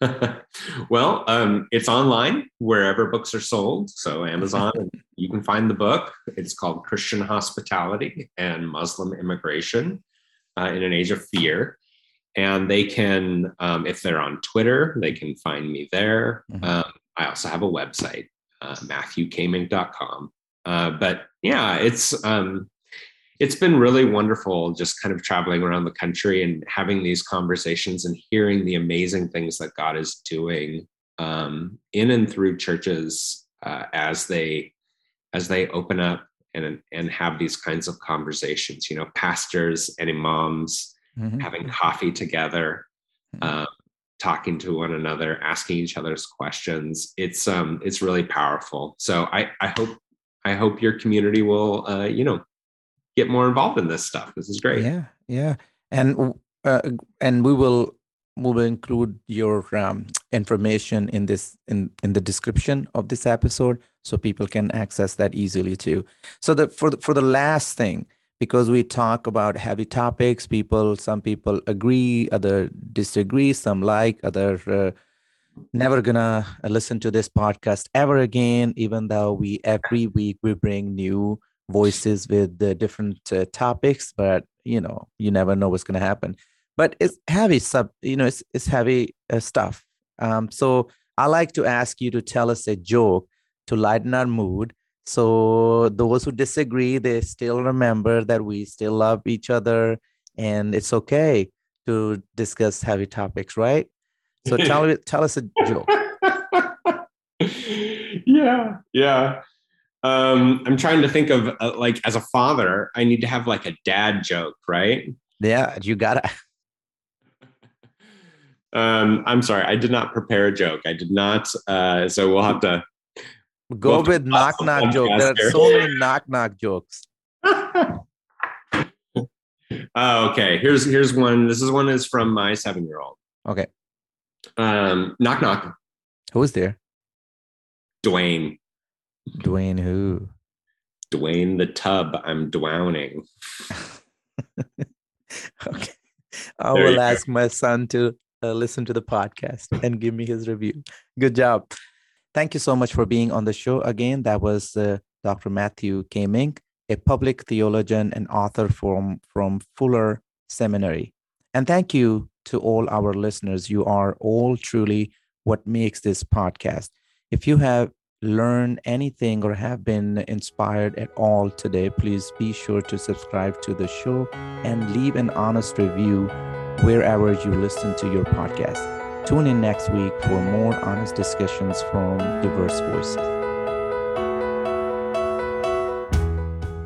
well, 0.90 1.24
um, 1.26 1.68
it's 1.70 1.88
online 1.88 2.48
wherever 2.58 3.06
books 3.06 3.34
are 3.34 3.40
sold. 3.40 3.90
So 3.90 4.24
Amazon, 4.24 4.72
you 5.16 5.28
can 5.28 5.42
find 5.42 5.70
the 5.70 5.74
book. 5.74 6.12
It's 6.36 6.54
called 6.54 6.84
Christian 6.84 7.20
Hospitality 7.20 8.30
and 8.36 8.68
Muslim 8.68 9.12
Immigration 9.12 10.02
uh, 10.58 10.66
in 10.66 10.82
an 10.82 10.92
Age 10.92 11.10
of 11.10 11.26
Fear. 11.28 11.78
And 12.36 12.70
they 12.70 12.84
can, 12.84 13.52
um, 13.60 13.86
if 13.86 14.02
they're 14.02 14.20
on 14.20 14.40
Twitter, 14.42 14.96
they 15.00 15.12
can 15.12 15.34
find 15.36 15.70
me 15.70 15.88
there. 15.90 16.44
Mhm. 16.52 16.64
Um, 16.64 16.92
I 17.16 17.26
also 17.26 17.48
have 17.48 17.62
a 17.62 17.70
website, 17.70 18.28
uh, 18.60 18.76
matthewkaemingk.com. 18.76 20.32
Uh, 20.66 20.90
but 20.90 21.26
yeah, 21.42 21.76
it's 21.76 22.22
um, 22.24 22.68
it's 23.38 23.54
been 23.54 23.78
really 23.78 24.04
wonderful 24.04 24.72
just 24.72 25.00
kind 25.00 25.14
of 25.14 25.22
traveling 25.22 25.62
around 25.62 25.84
the 25.84 25.90
country 25.90 26.42
and 26.42 26.64
having 26.68 27.02
these 27.02 27.22
conversations 27.22 28.04
and 28.04 28.16
hearing 28.30 28.64
the 28.64 28.74
amazing 28.74 29.28
things 29.28 29.58
that 29.58 29.74
God 29.74 29.96
is 29.96 30.16
doing 30.24 30.86
um, 31.18 31.78
in 31.92 32.10
and 32.10 32.30
through 32.30 32.56
churches 32.56 33.46
uh, 33.62 33.84
as 33.92 34.26
they 34.26 34.72
as 35.32 35.48
they 35.48 35.68
open 35.68 36.00
up 36.00 36.26
and 36.54 36.80
and 36.92 37.10
have 37.10 37.38
these 37.38 37.56
kinds 37.56 37.88
of 37.88 37.98
conversations. 38.00 38.88
You 38.90 38.96
know, 38.96 39.06
pastors 39.14 39.94
and 39.98 40.08
imams 40.10 40.94
Mhm. 41.18 41.40
having 41.40 41.66
coffee 41.70 42.12
together, 42.12 42.86
Mhm. 43.36 43.42
um, 43.42 43.66
talking 44.18 44.58
to 44.58 44.76
one 44.76 44.92
another, 44.92 45.42
asking 45.42 45.78
each 45.78 45.96
other's 45.96 46.26
questions. 46.26 47.14
It's 47.16 47.48
um 47.48 47.80
it's 47.84 48.02
really 48.02 48.24
powerful. 48.24 48.96
So 48.98 49.24
I 49.32 49.50
I 49.60 49.68
hope 49.68 49.98
I 50.44 50.54
hope 50.54 50.82
your 50.82 50.98
community 50.98 51.42
will 51.42 51.86
uh, 51.86 52.04
you 52.04 52.24
know 52.24 52.44
get 53.16 53.28
more 53.28 53.48
involved 53.48 53.78
in 53.78 53.88
this 53.88 54.04
stuff. 54.04 54.32
This 54.36 54.48
is 54.48 54.60
great. 54.60 54.84
Yeah, 54.84 55.04
yeah, 55.26 55.56
and 55.90 56.34
uh, 56.64 56.82
and 57.20 57.44
we 57.44 57.54
will 57.54 57.94
we 58.36 58.52
will 58.52 58.60
include 58.60 59.18
your 59.26 59.64
um, 59.76 60.06
information 60.32 61.08
in 61.08 61.26
this 61.26 61.56
in 61.68 61.90
in 62.02 62.12
the 62.12 62.20
description 62.20 62.86
of 62.94 63.08
this 63.08 63.26
episode, 63.26 63.78
so 64.04 64.16
people 64.16 64.46
can 64.46 64.70
access 64.72 65.14
that 65.14 65.34
easily 65.34 65.76
too. 65.76 66.04
So 66.40 66.54
the 66.54 66.68
for 66.68 66.90
the, 66.90 66.98
for 66.98 67.14
the 67.14 67.22
last 67.22 67.76
thing, 67.76 68.06
because 68.38 68.70
we 68.70 68.84
talk 68.84 69.26
about 69.26 69.56
heavy 69.56 69.86
topics, 69.86 70.46
people 70.46 70.96
some 70.96 71.22
people 71.22 71.60
agree, 71.66 72.28
other 72.30 72.70
disagree, 72.92 73.52
some 73.52 73.80
like, 73.82 74.20
other 74.22 74.60
uh, 74.66 74.90
never 75.72 76.02
gonna 76.02 76.46
listen 76.64 77.00
to 77.00 77.10
this 77.10 77.28
podcast 77.28 77.88
ever 77.94 78.18
again. 78.18 78.74
Even 78.76 79.08
though 79.08 79.32
we 79.32 79.60
every 79.64 80.06
week 80.08 80.36
we 80.42 80.52
bring 80.52 80.94
new 80.94 81.40
voices 81.70 82.28
with 82.28 82.58
the 82.58 82.74
different 82.74 83.18
uh, 83.32 83.44
topics 83.52 84.12
but 84.16 84.44
you 84.64 84.80
know 84.80 85.08
you 85.18 85.30
never 85.30 85.56
know 85.56 85.68
what's 85.68 85.84
going 85.84 85.98
to 85.98 86.06
happen. 86.06 86.36
But 86.76 86.94
it's 87.00 87.18
heavy 87.28 87.58
sub 87.58 87.90
you 88.02 88.16
know 88.16 88.26
it's, 88.26 88.42
it's 88.52 88.66
heavy 88.66 89.14
uh, 89.32 89.40
stuff. 89.40 89.84
Um, 90.18 90.50
so 90.50 90.88
i 91.18 91.26
like 91.26 91.52
to 91.52 91.64
ask 91.64 92.00
you 92.00 92.10
to 92.10 92.20
tell 92.20 92.50
us 92.50 92.66
a 92.68 92.76
joke 92.76 93.28
to 93.66 93.76
lighten 93.76 94.14
our 94.14 94.26
mood. 94.26 94.72
So 95.06 95.88
those 95.88 96.24
who 96.24 96.32
disagree 96.32 96.98
they 96.98 97.20
still 97.20 97.62
remember 97.62 98.24
that 98.24 98.44
we 98.44 98.64
still 98.64 98.92
love 98.92 99.22
each 99.26 99.50
other 99.50 99.98
and 100.36 100.74
it's 100.74 100.92
okay 100.92 101.48
to 101.86 102.22
discuss 102.34 102.82
heavy 102.82 103.06
topics 103.06 103.56
right? 103.56 103.86
So 104.46 104.56
tell 104.56 104.96
tell 105.06 105.24
us 105.24 105.36
a 105.36 105.42
joke. 105.66 105.88
Yeah, 108.26 108.78
yeah. 108.92 109.42
Um, 110.02 110.62
I'm 110.66 110.76
trying 110.76 111.02
to 111.02 111.08
think 111.08 111.30
of 111.30 111.48
uh, 111.60 111.72
like 111.76 112.00
as 112.06 112.14
a 112.16 112.20
father, 112.20 112.90
I 112.94 113.04
need 113.04 113.20
to 113.22 113.26
have 113.26 113.46
like 113.46 113.66
a 113.66 113.76
dad 113.84 114.22
joke, 114.22 114.56
right? 114.68 115.14
yeah 115.40 115.76
you 115.82 115.96
gotta 115.96 116.22
Um, 118.72 119.22
I'm 119.26 119.40
sorry, 119.42 119.62
I 119.64 119.76
did 119.76 119.90
not 119.90 120.12
prepare 120.12 120.48
a 120.48 120.52
joke. 120.52 120.82
I 120.84 120.92
did 120.92 121.10
not. 121.10 121.48
Uh, 121.66 122.10
so 122.10 122.32
we'll 122.34 122.42
have 122.42 122.60
to. 122.60 122.84
go 123.78 123.90
Well, 123.90 124.02
with 124.02 124.26
knock 124.26 124.60
knock 124.60 124.92
joke 124.92 125.08
there 125.18 125.32
are 125.32 125.50
so 125.50 125.70
many 125.70 125.96
knock 125.98 126.28
knock 126.28 126.58
jokes 126.58 127.02
oh, 127.54 128.00
okay. 130.30 130.58
Here's 130.58 130.84
here's 130.84 131.12
one. 131.12 131.46
This 131.48 131.62
is 131.62 131.70
one 131.70 131.88
is 131.88 132.06
from 132.06 132.32
my 132.32 132.54
seven 132.54 132.86
year 132.86 133.00
old. 133.00 133.16
okay 133.48 133.66
Um, 134.56 135.16
knock 135.18 135.42
knock. 135.42 135.76
who's 136.32 136.52
there 136.52 136.78
Dwayne. 138.04 138.58
Dwayne 139.28 139.78
who? 139.80 140.28
Dwayne 141.12 141.58
the 141.58 141.66
tub. 141.66 142.16
I'm 142.24 142.50
drowning. 142.50 143.22
okay. 145.66 145.92
I 146.58 146.72
There 146.72 146.84
will 146.84 146.90
you 146.92 146.96
go. 146.96 147.02
ask 147.02 147.28
my 147.28 147.48
son 147.48 147.86
to 147.88 148.16
uh, 148.42 148.52
listen 148.52 148.84
to 148.86 148.92
the 148.92 149.02
podcast 149.02 149.68
and 149.82 150.00
give 150.00 150.14
me 150.14 150.26
his 150.26 150.48
review. 150.48 150.82
Good 151.18 151.34
job. 151.34 151.70
Thank 152.34 152.54
you 152.54 152.60
so 152.60 152.76
much 152.76 152.92
for 152.92 153.06
being 153.06 153.32
on 153.32 153.44
the 153.44 153.52
show 153.52 153.80
again. 153.80 154.22
That 154.24 154.40
was 154.42 154.76
uh, 154.76 154.98
Dr. 155.24 155.48
Matthew 155.50 156.04
Kaemingk, 156.04 156.58
a 156.88 156.96
public 156.96 157.44
theologian 157.46 158.12
and 158.12 158.28
author 158.28 158.68
from, 158.68 159.20
from 159.32 159.60
Fuller 159.76 160.20
Seminary. 160.48 161.14
And 161.54 161.66
thank 161.66 161.94
you 161.94 162.28
to 162.46 162.58
all 162.60 162.88
our 162.90 163.14
listeners. 163.14 163.70
You 163.70 163.84
are 163.86 164.16
all 164.20 164.56
truly 164.56 165.12
what 165.44 165.66
makes 165.66 166.00
this 166.00 166.22
podcast. 166.22 166.90
If 167.30 167.46
you 167.46 167.56
have 167.56 167.90
learned 168.26 168.80
anything 168.84 169.44
or 169.44 169.54
have 169.54 169.84
been 169.84 170.18
inspired 170.28 170.98
at 170.98 171.10
all 171.16 171.50
today, 171.50 171.88
please 171.88 172.32
be 172.38 172.52
sure 172.52 172.82
to 172.82 172.98
subscribe 172.98 173.62
to 173.62 173.74
the 173.74 173.86
show 173.86 174.28
and 174.64 174.94
leave 174.94 175.16
an 175.16 175.30
honest 175.30 175.78
review 175.78 176.26
wherever 176.82 177.32
you 177.32 177.54
listen 177.54 177.96
to 177.96 178.12
your 178.12 178.24
podcast. 178.24 179.26
Tune 179.26 179.46
in 179.46 179.60
next 179.60 179.90
week 179.90 180.12
for 180.22 180.40
more 180.40 180.74
honest 180.84 181.14
discussions 181.14 181.82
from 181.90 182.18
diverse 182.42 182.80
voices. 182.80 183.16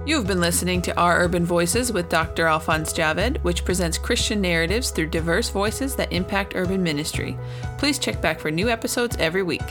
You've 0.06 0.26
been 0.26 0.40
listening 0.40 0.82
to 0.82 0.98
Our 0.98 1.20
Urban 1.20 1.44
Voices 1.44 1.92
with 1.92 2.08
Dr. 2.08 2.46
Alphonse 2.46 2.92
Javed, 2.92 3.42
which 3.44 3.64
presents 3.64 3.96
Christian 3.96 4.40
narratives 4.40 4.90
through 4.90 5.06
diverse 5.06 5.50
voices 5.50 5.94
that 5.96 6.12
impact 6.12 6.54
urban 6.56 6.82
ministry. 6.82 7.38
Please 7.78 7.98
check 7.98 8.20
back 8.20 8.40
for 8.40 8.50
new 8.50 8.68
episodes 8.68 9.16
every 9.18 9.42
week. 9.42 9.62